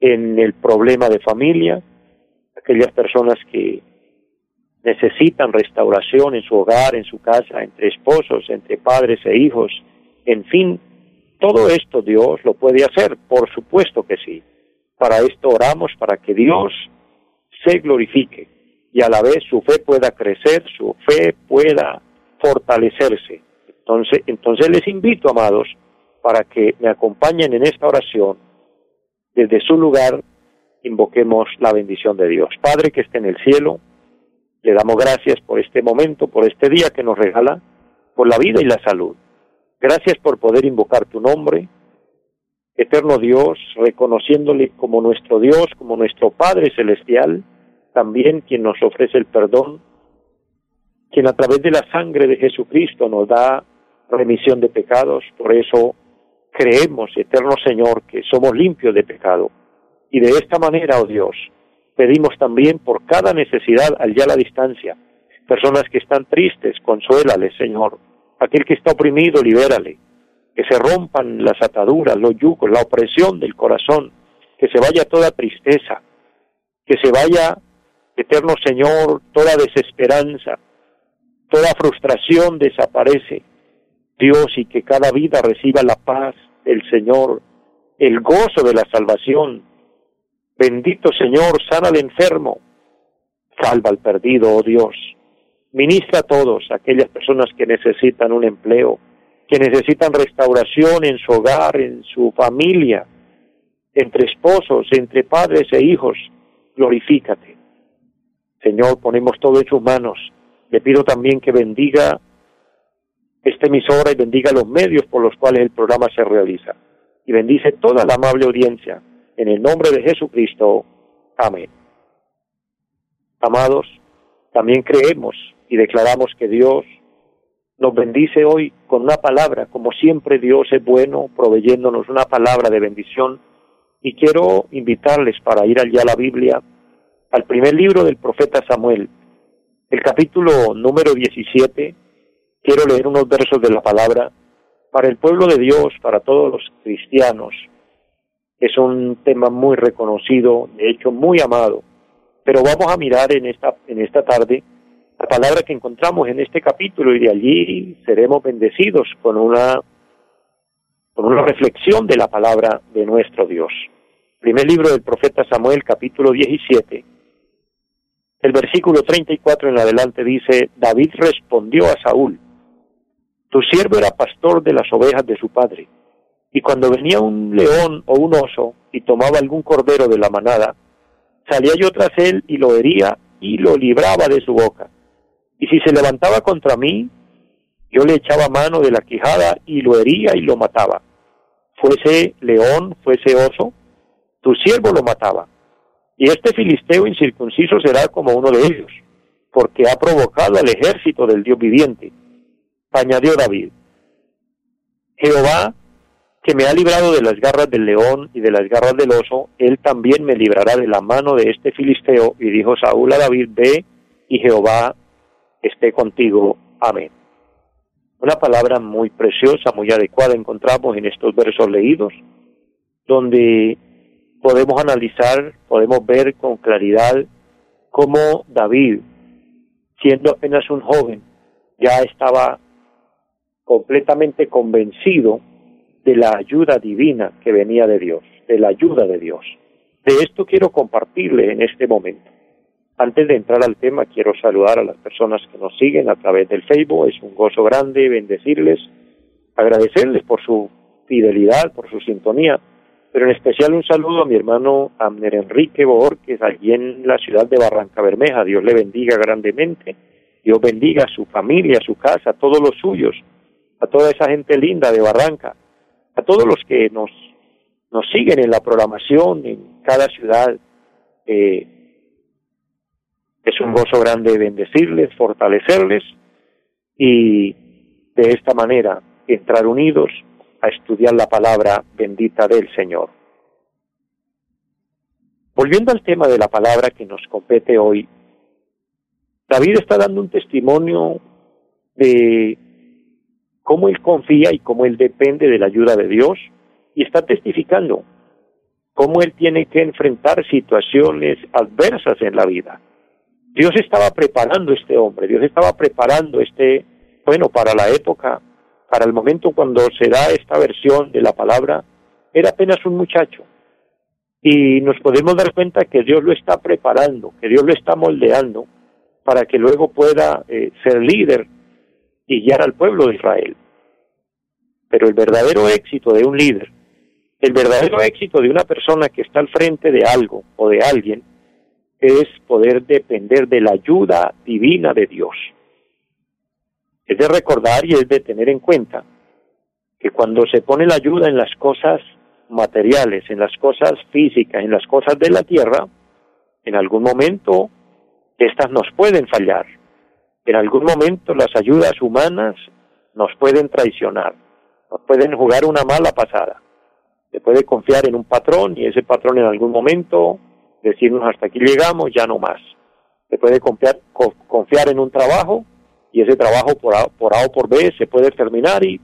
en 0.00 0.36
el 0.40 0.54
problema 0.54 1.08
de 1.08 1.20
familia, 1.20 1.80
aquellas 2.56 2.90
personas 2.90 3.36
que 3.52 3.82
necesitan 4.82 5.52
restauración 5.52 6.34
en 6.34 6.42
su 6.42 6.56
hogar, 6.56 6.94
en 6.94 7.04
su 7.04 7.20
casa, 7.20 7.62
entre 7.62 7.88
esposos, 7.88 8.48
entre 8.48 8.78
padres 8.78 9.20
e 9.24 9.36
hijos, 9.36 9.70
en 10.24 10.44
fin, 10.44 10.80
todo 11.38 11.68
esto 11.68 12.02
Dios 12.02 12.40
lo 12.44 12.54
puede 12.54 12.84
hacer, 12.84 13.16
por 13.28 13.52
supuesto 13.52 14.04
que 14.04 14.16
sí. 14.24 14.42
Para 14.98 15.18
esto 15.18 15.48
oramos, 15.48 15.92
para 15.98 16.16
que 16.16 16.34
Dios 16.34 16.72
se 17.64 17.78
glorifique 17.78 18.48
y 18.92 19.02
a 19.02 19.08
la 19.08 19.22
vez 19.22 19.38
su 19.48 19.60
fe 19.62 19.78
pueda 19.84 20.10
crecer, 20.10 20.64
su 20.76 20.94
fe 21.06 21.34
pueda 21.48 22.00
fortalecerse. 22.40 23.42
Entonces, 23.66 24.20
entonces 24.26 24.68
les 24.68 24.86
invito, 24.86 25.30
amados, 25.30 25.66
para 26.22 26.44
que 26.44 26.76
me 26.78 26.88
acompañen 26.88 27.52
en 27.52 27.64
esta 27.64 27.86
oración. 27.88 28.38
Desde 29.34 29.60
su 29.60 29.76
lugar 29.76 30.22
invoquemos 30.84 31.48
la 31.58 31.72
bendición 31.72 32.16
de 32.16 32.28
Dios. 32.28 32.50
Padre 32.60 32.90
que 32.90 33.00
esté 33.00 33.18
en 33.18 33.26
el 33.26 33.36
cielo, 33.38 33.80
le 34.62 34.74
damos 34.74 34.96
gracias 34.96 35.40
por 35.40 35.58
este 35.58 35.82
momento, 35.82 36.28
por 36.28 36.46
este 36.46 36.68
día 36.68 36.90
que 36.94 37.02
nos 37.02 37.18
regala, 37.18 37.60
por 38.14 38.28
la 38.28 38.38
vida 38.38 38.60
y 38.60 38.64
la 38.64 38.78
salud. 38.84 39.16
Gracias 39.80 40.16
por 40.22 40.38
poder 40.38 40.64
invocar 40.64 41.06
tu 41.06 41.20
nombre, 41.20 41.68
eterno 42.76 43.18
Dios, 43.18 43.58
reconociéndole 43.76 44.70
como 44.76 45.02
nuestro 45.02 45.40
Dios, 45.40 45.66
como 45.76 45.96
nuestro 45.96 46.30
Padre 46.30 46.72
Celestial, 46.76 47.42
también 47.92 48.42
quien 48.42 48.62
nos 48.62 48.80
ofrece 48.82 49.18
el 49.18 49.26
perdón, 49.26 49.82
quien 51.10 51.26
a 51.26 51.32
través 51.32 51.60
de 51.62 51.72
la 51.72 51.84
sangre 51.90 52.26
de 52.26 52.36
Jesucristo 52.36 53.08
nos 53.08 53.28
da 53.28 53.64
remisión 54.08 54.60
de 54.60 54.68
pecados, 54.68 55.24
por 55.36 55.52
eso 55.54 55.96
creemos, 56.52 57.10
eterno 57.16 57.54
Señor, 57.66 58.02
que 58.02 58.22
somos 58.30 58.52
limpios 58.52 58.94
de 58.94 59.02
pecado. 59.02 59.50
Y 60.10 60.20
de 60.20 60.28
esta 60.28 60.58
manera, 60.58 61.00
oh 61.00 61.06
Dios, 61.06 61.34
pedimos 61.96 62.36
también 62.38 62.78
por 62.78 63.04
cada 63.06 63.32
necesidad 63.32 63.96
allá 63.98 64.24
a 64.24 64.28
la 64.28 64.36
distancia. 64.36 64.96
Personas 65.46 65.84
que 65.90 65.98
están 65.98 66.24
tristes, 66.26 66.76
consuélales, 66.84 67.52
Señor. 67.56 67.98
Aquel 68.38 68.64
que 68.64 68.74
está 68.74 68.92
oprimido, 68.92 69.42
libérale. 69.42 69.98
Que 70.54 70.64
se 70.64 70.78
rompan 70.78 71.44
las 71.44 71.60
ataduras, 71.60 72.16
los 72.16 72.36
yucos, 72.36 72.70
la 72.70 72.82
opresión 72.82 73.40
del 73.40 73.54
corazón. 73.54 74.12
Que 74.58 74.68
se 74.68 74.78
vaya 74.78 75.04
toda 75.04 75.30
tristeza. 75.30 76.02
Que 76.86 76.96
se 77.02 77.10
vaya 77.10 77.56
Eterno 78.16 78.54
Señor, 78.62 79.22
toda 79.32 79.56
desesperanza, 79.56 80.58
toda 81.50 81.74
frustración 81.78 82.58
desaparece. 82.58 83.42
Dios, 84.18 84.46
y 84.56 84.66
que 84.66 84.82
cada 84.82 85.10
vida 85.10 85.40
reciba 85.42 85.82
la 85.82 85.96
paz 85.96 86.34
del 86.64 86.82
Señor, 86.90 87.42
el 87.98 88.20
gozo 88.20 88.62
de 88.64 88.74
la 88.74 88.84
salvación. 88.92 89.62
Bendito 90.62 91.10
Señor, 91.12 91.60
sana 91.68 91.88
al 91.88 91.96
enfermo, 91.98 92.60
salva 93.60 93.90
al 93.90 93.98
perdido, 93.98 94.54
oh 94.54 94.62
Dios. 94.62 94.94
Ministra 95.72 96.20
a 96.20 96.22
todos, 96.22 96.62
aquellas 96.70 97.08
personas 97.08 97.46
que 97.58 97.66
necesitan 97.66 98.30
un 98.30 98.44
empleo, 98.44 99.00
que 99.48 99.58
necesitan 99.58 100.12
restauración 100.12 101.04
en 101.04 101.18
su 101.18 101.32
hogar, 101.32 101.80
en 101.80 102.04
su 102.04 102.32
familia, 102.36 103.04
entre 103.92 104.30
esposos, 104.30 104.86
entre 104.92 105.24
padres 105.24 105.64
e 105.72 105.84
hijos. 105.84 106.16
Glorifícate. 106.76 107.56
Señor, 108.62 109.00
ponemos 109.00 109.40
todo 109.40 109.60
en 109.60 109.66
sus 109.66 109.82
manos. 109.82 110.16
Le 110.70 110.80
pido 110.80 111.02
también 111.02 111.40
que 111.40 111.50
bendiga 111.50 112.20
esta 113.42 113.66
emisora 113.66 114.12
y 114.12 114.14
bendiga 114.14 114.52
los 114.52 114.68
medios 114.68 115.06
por 115.06 115.24
los 115.24 115.34
cuales 115.38 115.62
el 115.62 115.70
programa 115.70 116.06
se 116.14 116.22
realiza. 116.22 116.76
Y 117.26 117.32
bendice 117.32 117.72
toda 117.72 118.04
la 118.04 118.14
amable 118.14 118.44
audiencia. 118.44 119.02
En 119.36 119.48
el 119.48 119.62
nombre 119.62 119.90
de 119.90 120.02
Jesucristo. 120.02 120.84
Amén. 121.36 121.70
Amados, 123.40 123.86
también 124.52 124.82
creemos 124.82 125.34
y 125.68 125.76
declaramos 125.76 126.32
que 126.38 126.48
Dios 126.48 126.84
nos 127.78 127.94
bendice 127.94 128.44
hoy 128.44 128.72
con 128.86 129.02
una 129.02 129.16
palabra, 129.16 129.66
como 129.66 129.90
siempre 129.92 130.38
Dios 130.38 130.68
es 130.70 130.84
bueno, 130.84 131.28
proveyéndonos 131.34 132.08
una 132.08 132.24
palabra 132.24 132.70
de 132.70 132.78
bendición. 132.78 133.40
Y 134.00 134.14
quiero 134.14 134.66
invitarles 134.70 135.40
para 135.42 135.66
ir 135.66 135.80
allá 135.80 136.02
a 136.02 136.06
la 136.06 136.16
Biblia, 136.16 136.62
al 137.30 137.44
primer 137.44 137.74
libro 137.74 138.04
del 138.04 138.16
profeta 138.16 138.62
Samuel, 138.68 139.08
el 139.92 140.00
capítulo 140.00 140.74
número 140.74 141.12
17, 141.12 141.94
quiero 142.62 142.84
leer 142.86 143.06
unos 143.06 143.28
versos 143.28 143.60
de 143.60 143.70
la 143.70 143.82
palabra 143.82 144.32
para 144.90 145.08
el 145.08 145.16
pueblo 145.16 145.46
de 145.46 145.58
Dios, 145.58 145.92
para 146.00 146.20
todos 146.20 146.52
los 146.52 146.62
cristianos. 146.82 147.52
Es 148.62 148.78
un 148.78 149.16
tema 149.24 149.50
muy 149.50 149.74
reconocido, 149.74 150.70
de 150.76 150.88
hecho 150.88 151.10
muy 151.10 151.40
amado, 151.40 151.82
pero 152.44 152.62
vamos 152.62 152.94
a 152.94 152.96
mirar 152.96 153.34
en 153.34 153.46
esta, 153.46 153.74
en 153.88 154.00
esta 154.00 154.22
tarde 154.22 154.62
la 155.18 155.26
palabra 155.26 155.62
que 155.66 155.72
encontramos 155.72 156.28
en 156.28 156.38
este 156.38 156.60
capítulo 156.60 157.12
y 157.12 157.18
de 157.18 157.28
allí 157.28 157.96
seremos 158.06 158.40
bendecidos 158.40 159.08
con 159.20 159.36
una, 159.36 159.80
con 161.12 161.24
una 161.24 161.42
reflexión 161.42 162.06
de 162.06 162.16
la 162.16 162.28
palabra 162.28 162.80
de 162.94 163.04
nuestro 163.04 163.46
Dios. 163.46 163.72
Primer 164.38 164.64
libro 164.70 164.90
del 164.90 165.02
profeta 165.02 165.44
Samuel, 165.50 165.82
capítulo 165.82 166.30
17, 166.30 167.04
el 168.42 168.52
versículo 168.52 169.02
34 169.02 169.70
en 169.70 169.78
adelante 169.80 170.22
dice, 170.22 170.70
David 170.76 171.10
respondió 171.14 171.86
a 171.86 172.00
Saúl, 172.00 172.38
tu 173.48 173.60
siervo 173.62 173.98
era 173.98 174.12
pastor 174.12 174.62
de 174.62 174.72
las 174.72 174.86
ovejas 174.92 175.26
de 175.26 175.36
su 175.36 175.48
padre, 175.48 175.88
y 176.52 176.60
cuando 176.60 176.90
venía 176.90 177.20
un 177.20 177.56
león 177.56 178.02
o 178.06 178.14
un 178.14 178.34
oso 178.34 178.74
y 178.92 179.00
tomaba 179.02 179.38
algún 179.38 179.62
cordero 179.62 180.08
de 180.08 180.18
la 180.18 180.30
manada, 180.30 180.74
salía 181.48 181.72
yo 181.80 181.90
tras 181.90 182.10
él 182.16 182.44
y 182.46 182.58
lo 182.58 182.76
hería 182.76 183.18
y 183.40 183.58
lo 183.58 183.76
libraba 183.76 184.28
de 184.28 184.40
su 184.40 184.52
boca. 184.52 184.90
Y 185.58 185.66
si 185.68 185.80
se 185.80 185.92
levantaba 185.92 186.40
contra 186.40 186.76
mí, 186.76 187.08
yo 187.90 188.04
le 188.04 188.14
echaba 188.14 188.48
mano 188.48 188.80
de 188.80 188.90
la 188.90 189.00
quijada 189.00 189.56
y 189.66 189.80
lo 189.80 189.98
hería 189.98 190.36
y 190.36 190.40
lo 190.40 190.56
mataba. 190.56 191.02
Fuese 191.80 192.34
león, 192.40 192.96
fuese 193.02 193.34
oso, 193.34 193.72
tu 194.40 194.54
siervo 194.54 194.92
lo 194.92 195.02
mataba 195.02 195.48
y 196.16 196.28
este 196.28 196.54
filisteo 196.54 197.06
incircunciso 197.06 197.80
será 197.80 198.06
como 198.06 198.32
uno 198.32 198.52
de 198.52 198.64
ellos, 198.64 198.92
porque 199.50 199.82
ha 199.90 199.96
provocado 199.96 200.56
al 200.56 200.68
ejército 200.68 201.26
del 201.26 201.42
Dios 201.42 201.58
viviente. 201.58 202.12
Añadió 202.92 203.34
David, 203.34 203.70
Jehová, 205.16 205.74
que 206.42 206.54
me 206.56 206.64
ha 206.64 206.74
librado 206.74 207.12
de 207.12 207.22
las 207.22 207.34
garras 207.34 207.70
del 207.70 207.86
león 207.86 208.28
y 208.34 208.40
de 208.40 208.50
las 208.50 208.68
garras 208.68 208.96
del 208.96 209.10
oso, 209.12 209.48
él 209.58 209.78
también 209.78 210.24
me 210.24 210.34
librará 210.34 210.76
de 210.76 210.88
la 210.88 211.00
mano 211.00 211.34
de 211.34 211.50
este 211.50 211.70
filisteo. 211.70 212.34
Y 212.40 212.50
dijo 212.50 212.74
Saúl 212.76 213.12
a 213.12 213.18
David, 213.18 213.50
ve 213.52 213.84
y 214.28 214.38
Jehová 214.40 214.96
esté 215.62 215.92
contigo. 215.92 216.56
Amén. 216.80 217.10
Una 218.18 218.34
palabra 218.34 218.80
muy 218.80 219.10
preciosa, 219.10 219.72
muy 219.74 219.90
adecuada 219.92 220.34
encontramos 220.34 220.96
en 220.96 221.06
estos 221.06 221.34
versos 221.34 221.70
leídos, 221.70 222.12
donde 223.06 223.78
podemos 224.40 224.80
analizar, 224.80 225.52
podemos 225.68 226.04
ver 226.04 226.34
con 226.34 226.56
claridad 226.56 227.24
cómo 227.90 228.44
David, 228.48 229.00
siendo 230.00 230.32
apenas 230.32 230.68
un 230.70 230.80
joven, 230.80 231.22
ya 231.78 232.00
estaba 232.02 232.58
completamente 233.64 234.48
convencido 234.48 235.40
de 236.04 236.16
la 236.16 236.36
ayuda 236.36 236.78
divina 236.78 237.32
que 237.42 237.52
venía 237.52 237.86
de 237.86 237.98
Dios, 237.98 238.22
de 238.48 238.58
la 238.58 238.68
ayuda 238.68 239.06
de 239.06 239.18
Dios. 239.18 239.44
De 240.04 240.14
esto 240.14 240.44
quiero 240.44 240.70
compartirle 240.70 241.52
en 241.52 241.62
este 241.62 241.86
momento. 241.86 242.28
Antes 242.98 243.26
de 243.28 243.36
entrar 243.36 243.62
al 243.64 243.76
tema, 243.76 244.06
quiero 244.06 244.32
saludar 244.40 244.78
a 244.78 244.84
las 244.84 244.96
personas 244.96 245.40
que 245.50 245.58
nos 245.58 245.76
siguen 245.78 246.10
a 246.10 246.16
través 246.16 246.48
del 246.48 246.62
Facebook. 246.62 247.08
Es 247.08 247.22
un 247.22 247.34
gozo 247.34 247.64
grande 247.64 248.08
bendecirles, 248.08 248.80
agradecerles 249.56 250.22
por 250.24 250.40
su 250.42 250.68
fidelidad, 251.06 251.72
por 251.74 251.88
su 251.90 252.00
sintonía, 252.00 252.60
pero 253.12 253.26
en 253.26 253.32
especial 253.32 253.74
un 253.74 253.82
saludo 253.82 254.22
a 254.22 254.26
mi 254.26 254.34
hermano 254.34 254.92
Amner 254.98 255.34
Enrique 255.34 255.84
Borges, 255.84 256.40
allí 256.42 256.72
en 256.72 257.06
la 257.06 257.18
ciudad 257.18 257.46
de 257.46 257.58
Barranca 257.58 258.00
Bermeja. 258.00 258.44
Dios 258.44 258.64
le 258.64 258.72
bendiga 258.72 259.16
grandemente. 259.18 259.94
Dios 260.42 260.58
bendiga 260.60 261.04
a 261.04 261.14
su 261.14 261.26
familia, 261.26 261.78
a 261.78 261.84
su 261.84 261.94
casa, 261.94 262.30
a 262.30 262.32
todos 262.32 262.58
los 262.60 262.76
suyos, 262.80 263.14
a 263.80 263.86
toda 263.86 264.10
esa 264.10 264.30
gente 264.30 264.56
linda 264.58 264.90
de 264.90 265.00
Barranca, 265.00 265.54
a 266.14 266.22
todos 266.22 266.44
los 266.44 266.62
que 266.66 266.90
nos 266.90 267.10
nos 267.92 268.06
siguen 268.10 268.40
en 268.40 268.50
la 268.50 268.60
programación 268.60 269.44
en 269.44 269.82
cada 269.82 270.06
ciudad. 270.06 270.56
Eh, 271.26 271.68
es 273.44 273.60
un 273.60 273.72
gozo 273.72 274.00
grande 274.00 274.38
bendecirles, 274.38 275.14
fortalecerles 275.16 276.02
y 276.96 277.52
de 278.14 278.30
esta 278.30 278.54
manera 278.54 279.02
entrar 279.26 279.66
unidos 279.66 280.10
a 280.60 280.68
estudiar 280.68 281.14
la 281.14 281.26
palabra 281.26 281.84
bendita 281.94 282.48
del 282.48 282.72
Señor. 282.74 283.10
Volviendo 285.54 285.92
al 285.92 286.02
tema 286.02 286.28
de 286.28 286.38
la 286.38 286.48
palabra 286.48 286.90
que 286.90 287.04
nos 287.04 287.20
compete 287.28 287.76
hoy, 287.78 288.08
David 289.48 289.78
está 289.80 289.98
dando 289.98 290.22
un 290.22 290.30
testimonio 290.30 291.20
de 291.94 292.56
cómo 293.72 293.88
él 293.88 294.02
confía 294.02 294.52
y 294.52 294.58
cómo 294.58 294.84
él 294.84 294.98
depende 294.98 295.48
de 295.48 295.58
la 295.58 295.64
ayuda 295.64 295.96
de 295.96 296.06
Dios 296.06 296.38
y 296.94 297.04
está 297.04 297.22
testificando 297.22 298.04
cómo 298.92 299.22
él 299.22 299.32
tiene 299.32 299.64
que 299.64 299.80
enfrentar 299.80 300.46
situaciones 300.50 301.38
adversas 301.54 302.20
en 302.20 302.36
la 302.36 302.44
vida. 302.44 302.82
Dios 303.54 303.70
estaba 303.76 304.10
preparando 304.10 304.74
este 304.74 304.98
hombre, 304.98 305.26
Dios 305.26 305.42
estaba 305.42 305.74
preparando 305.74 306.42
este, 306.42 306.84
bueno, 307.24 307.48
para 307.48 307.72
la 307.72 307.88
época, 307.88 308.42
para 308.90 309.06
el 309.06 309.14
momento 309.14 309.52
cuando 309.52 309.80
se 309.98 310.10
da 310.10 310.30
esta 310.38 310.58
versión 310.58 311.10
de 311.10 311.22
la 311.22 311.32
palabra, 311.32 311.82
era 312.34 312.50
apenas 312.50 312.84
un 312.84 312.98
muchacho. 312.98 313.42
Y 314.42 314.82
nos 314.82 315.00
podemos 315.00 315.34
dar 315.34 315.54
cuenta 315.54 315.86
que 315.86 316.02
Dios 316.02 316.22
lo 316.22 316.34
está 316.34 316.60
preparando, 316.60 317.32
que 317.40 317.48
Dios 317.48 317.62
lo 317.64 317.72
está 317.72 317.96
moldeando 317.96 318.66
para 319.24 319.46
que 319.46 319.56
luego 319.56 319.88
pueda 319.88 320.44
eh, 320.46 320.72
ser 320.84 321.00
líder 321.00 321.46
y 322.26 322.42
guiar 322.42 322.60
al 322.62 322.74
pueblo 322.74 323.06
de 323.06 323.14
Israel. 323.14 323.56
Pero 324.92 325.08
el 325.08 325.14
verdadero 325.14 325.68
éxito 325.68 326.12
de 326.12 326.24
un 326.24 326.36
líder 326.36 326.70
el 327.42 327.52
verdadero 327.52 328.00
éxito 328.00 328.40
de 328.40 328.48
una 328.48 328.62
persona 328.62 329.08
que 329.08 329.22
está 329.22 329.40
al 329.40 329.48
frente 329.48 329.90
de 329.90 330.04
algo 330.04 330.44
o 330.54 330.68
de 330.68 330.78
alguien 330.78 331.24
es 331.98 332.26
poder 332.46 332.86
depender 332.86 333.48
de 333.48 333.60
la 333.60 333.72
ayuda 333.72 334.32
divina 334.46 334.94
de 334.94 335.06
Dios. 335.06 335.34
Es 337.04 337.18
de 337.18 337.26
recordar 337.26 337.84
y 337.84 337.94
es 337.94 338.08
de 338.08 338.20
tener 338.20 338.48
en 338.48 338.60
cuenta 338.60 339.02
que 339.98 340.10
cuando 340.10 340.46
se 340.46 340.62
pone 340.62 340.86
la 340.86 340.94
ayuda 340.94 341.28
en 341.28 341.36
las 341.36 341.52
cosas 341.56 342.00
materiales, 342.48 343.28
en 343.28 343.40
las 343.40 343.56
cosas 343.58 343.94
físicas, 344.12 344.62
en 344.62 344.70
las 344.70 344.86
cosas 344.86 345.18
de 345.18 345.30
la 345.30 345.42
tierra, 345.42 345.88
en 346.64 346.76
algún 346.76 347.02
momento 347.02 347.70
estas 348.38 348.70
nos 348.70 348.86
pueden 348.96 349.26
fallar. 349.26 349.66
En 350.44 350.54
algún 350.54 350.84
momento 350.84 351.34
las 351.34 351.50
ayudas 351.56 352.00
humanas 352.00 352.54
nos 353.14 353.34
pueden 353.40 353.68
traicionar, 353.68 354.36
pueden 355.06 355.36
jugar 355.36 355.64
una 355.64 355.84
mala 355.84 356.12
pasada 356.12 356.62
se 357.32 357.40
puede 357.40 357.64
confiar 357.64 358.06
en 358.06 358.14
un 358.14 358.24
patrón 358.24 358.74
y 358.76 358.86
ese 358.86 359.02
patrón 359.02 359.38
en 359.38 359.46
algún 359.46 359.72
momento 359.72 360.38
decirnos 360.82 361.22
hasta 361.24 361.46
aquí 361.46 361.58
llegamos, 361.58 362.10
ya 362.14 362.26
no 362.26 362.38
más. 362.38 362.60
Se 363.30 363.38
puede 363.38 363.58
confiar, 363.58 363.98
confiar 364.46 364.90
en 364.90 364.98
un 364.98 365.10
trabajo 365.10 365.64
y 366.12 366.20
ese 366.20 366.36
trabajo 366.36 366.76
por 366.78 366.94
A, 366.94 367.06
por 367.06 367.34
A 367.34 367.46
o 367.46 367.50
por 367.50 367.70
B 367.70 367.90
se 367.96 368.06
puede 368.06 368.30
terminar 368.32 368.84
y 368.84 369.00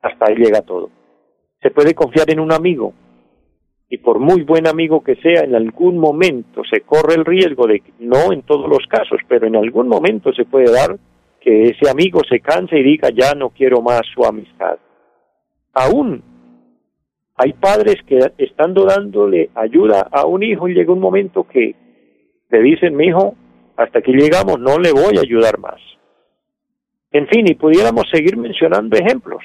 hasta 0.00 0.26
ahí 0.26 0.36
llega 0.36 0.62
todo. 0.62 0.90
Se 1.60 1.72
puede 1.72 1.94
confiar 1.94 2.30
en 2.30 2.38
un 2.38 2.52
amigo 2.52 2.92
y 3.88 3.98
por 3.98 4.20
muy 4.20 4.42
buen 4.42 4.68
amigo 4.68 5.02
que 5.02 5.16
sea, 5.16 5.42
en 5.42 5.56
algún 5.56 5.98
momento 5.98 6.62
se 6.70 6.82
corre 6.82 7.14
el 7.14 7.24
riesgo 7.24 7.66
de, 7.66 7.82
no 7.98 8.32
en 8.32 8.42
todos 8.42 8.68
los 8.68 8.86
casos, 8.88 9.18
pero 9.28 9.48
en 9.48 9.56
algún 9.56 9.88
momento 9.88 10.32
se 10.32 10.44
puede 10.44 10.70
dar 10.72 10.96
que 11.40 11.64
ese 11.64 11.90
amigo 11.90 12.20
se 12.28 12.38
canse 12.38 12.78
y 12.78 12.84
diga 12.84 13.10
ya 13.10 13.34
no 13.34 13.50
quiero 13.50 13.82
más 13.82 14.02
su 14.14 14.24
amistad. 14.24 14.78
Aún 15.72 16.22
hay 17.34 17.52
padres 17.54 17.96
que 18.06 18.18
estando 18.38 18.84
dándole 18.84 19.50
ayuda 19.54 20.08
a 20.10 20.26
un 20.26 20.42
hijo 20.42 20.68
y 20.68 20.74
llega 20.74 20.92
un 20.92 21.00
momento 21.00 21.46
que 21.46 21.74
le 22.50 22.62
dicen, 22.62 22.94
mi 22.94 23.06
hijo, 23.06 23.34
hasta 23.76 24.00
aquí 24.00 24.12
llegamos, 24.12 24.60
no 24.60 24.78
le 24.78 24.92
voy 24.92 25.16
a 25.16 25.22
ayudar 25.22 25.58
más. 25.58 25.80
En 27.10 27.26
fin, 27.28 27.46
y 27.46 27.54
pudiéramos 27.54 28.04
seguir 28.10 28.36
mencionando 28.36 28.96
ejemplos. 28.96 29.42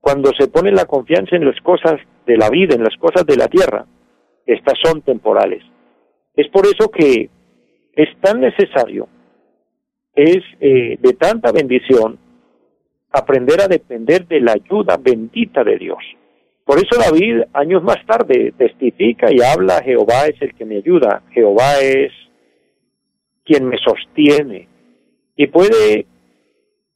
Cuando 0.00 0.30
se 0.38 0.48
pone 0.48 0.70
la 0.70 0.84
confianza 0.84 1.36
en 1.36 1.46
las 1.46 1.58
cosas 1.62 1.94
de 2.26 2.36
la 2.36 2.50
vida, 2.50 2.74
en 2.74 2.84
las 2.84 2.96
cosas 2.98 3.26
de 3.26 3.36
la 3.36 3.48
tierra, 3.48 3.86
estas 4.46 4.78
son 4.82 5.00
temporales. 5.02 5.62
Es 6.34 6.48
por 6.48 6.66
eso 6.66 6.90
que 6.90 7.30
es 7.94 8.08
tan 8.20 8.40
necesario, 8.40 9.08
es 10.14 10.42
eh, 10.60 10.98
de 11.00 11.12
tanta 11.14 11.52
bendición, 11.52 12.18
aprender 13.14 13.60
a 13.60 13.68
depender 13.68 14.26
de 14.26 14.40
la 14.40 14.52
ayuda 14.52 14.96
bendita 14.96 15.62
de 15.62 15.78
Dios. 15.78 15.98
Por 16.64 16.78
eso 16.78 16.98
David, 16.98 17.42
años 17.52 17.82
más 17.82 18.04
tarde, 18.06 18.52
testifica 18.56 19.30
y 19.30 19.42
habla, 19.42 19.82
Jehová 19.82 20.26
es 20.26 20.40
el 20.40 20.54
que 20.54 20.64
me 20.64 20.78
ayuda, 20.78 21.22
Jehová 21.30 21.78
es 21.80 22.12
quien 23.44 23.66
me 23.68 23.76
sostiene. 23.78 24.68
Y 25.36 25.46
puede 25.48 26.06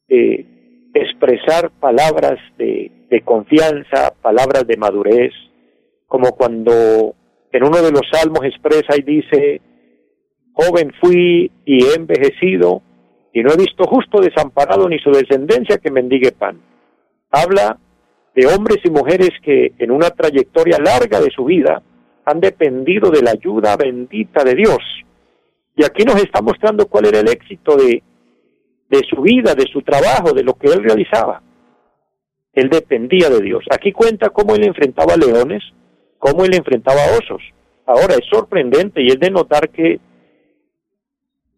eh, 0.07 0.45
expresar 0.93 1.69
palabras 1.79 2.39
de, 2.57 2.91
de 3.09 3.21
confianza, 3.21 4.13
palabras 4.21 4.65
de 4.65 4.77
madurez, 4.77 5.33
como 6.07 6.31
cuando 6.31 7.15
en 7.51 7.63
uno 7.63 7.81
de 7.81 7.91
los 7.91 8.01
salmos 8.11 8.43
expresa 8.43 8.95
y 8.97 9.01
dice, 9.03 9.61
joven 10.53 10.91
fui 10.99 11.51
y 11.65 11.85
he 11.85 11.93
envejecido, 11.93 12.81
y 13.33 13.43
no 13.43 13.51
he 13.51 13.57
visto 13.57 13.85
justo 13.85 14.21
desamparado 14.21 14.87
ni 14.89 14.99
su 14.99 15.11
descendencia 15.11 15.77
que 15.77 15.91
mendigue 15.91 16.31
pan. 16.31 16.59
Habla 17.31 17.77
de 18.35 18.47
hombres 18.47 18.79
y 18.83 18.89
mujeres 18.89 19.31
que 19.43 19.73
en 19.77 19.91
una 19.91 20.09
trayectoria 20.09 20.77
larga 20.79 21.19
de 21.19 21.29
su 21.29 21.45
vida 21.45 21.81
han 22.25 22.39
dependido 22.39 23.09
de 23.11 23.21
la 23.21 23.31
ayuda 23.31 23.75
bendita 23.75 24.43
de 24.43 24.55
Dios. 24.55 24.79
Y 25.75 25.83
aquí 25.83 26.03
nos 26.03 26.21
está 26.21 26.41
mostrando 26.41 26.87
cuál 26.87 27.05
era 27.05 27.19
el 27.19 27.29
éxito 27.29 27.75
de, 27.75 28.03
de 28.89 29.01
su 29.09 29.21
vida, 29.21 29.55
de 29.55 29.65
su 29.71 29.81
trabajo, 29.81 30.33
de 30.33 30.43
lo 30.43 30.53
que 30.53 30.67
él 30.67 30.83
realizaba. 30.83 31.41
Él 32.53 32.69
dependía 32.69 33.29
de 33.29 33.41
Dios. 33.41 33.63
Aquí 33.71 33.91
cuenta 33.91 34.29
cómo 34.29 34.55
él 34.55 34.63
enfrentaba 34.65 35.15
leones, 35.15 35.63
cómo 36.17 36.43
él 36.43 36.53
enfrentaba 36.53 36.99
osos. 37.17 37.41
Ahora 37.85 38.15
es 38.15 38.25
sorprendente 38.29 39.01
y 39.01 39.07
es 39.07 39.19
de 39.19 39.31
notar 39.31 39.69
que 39.69 39.99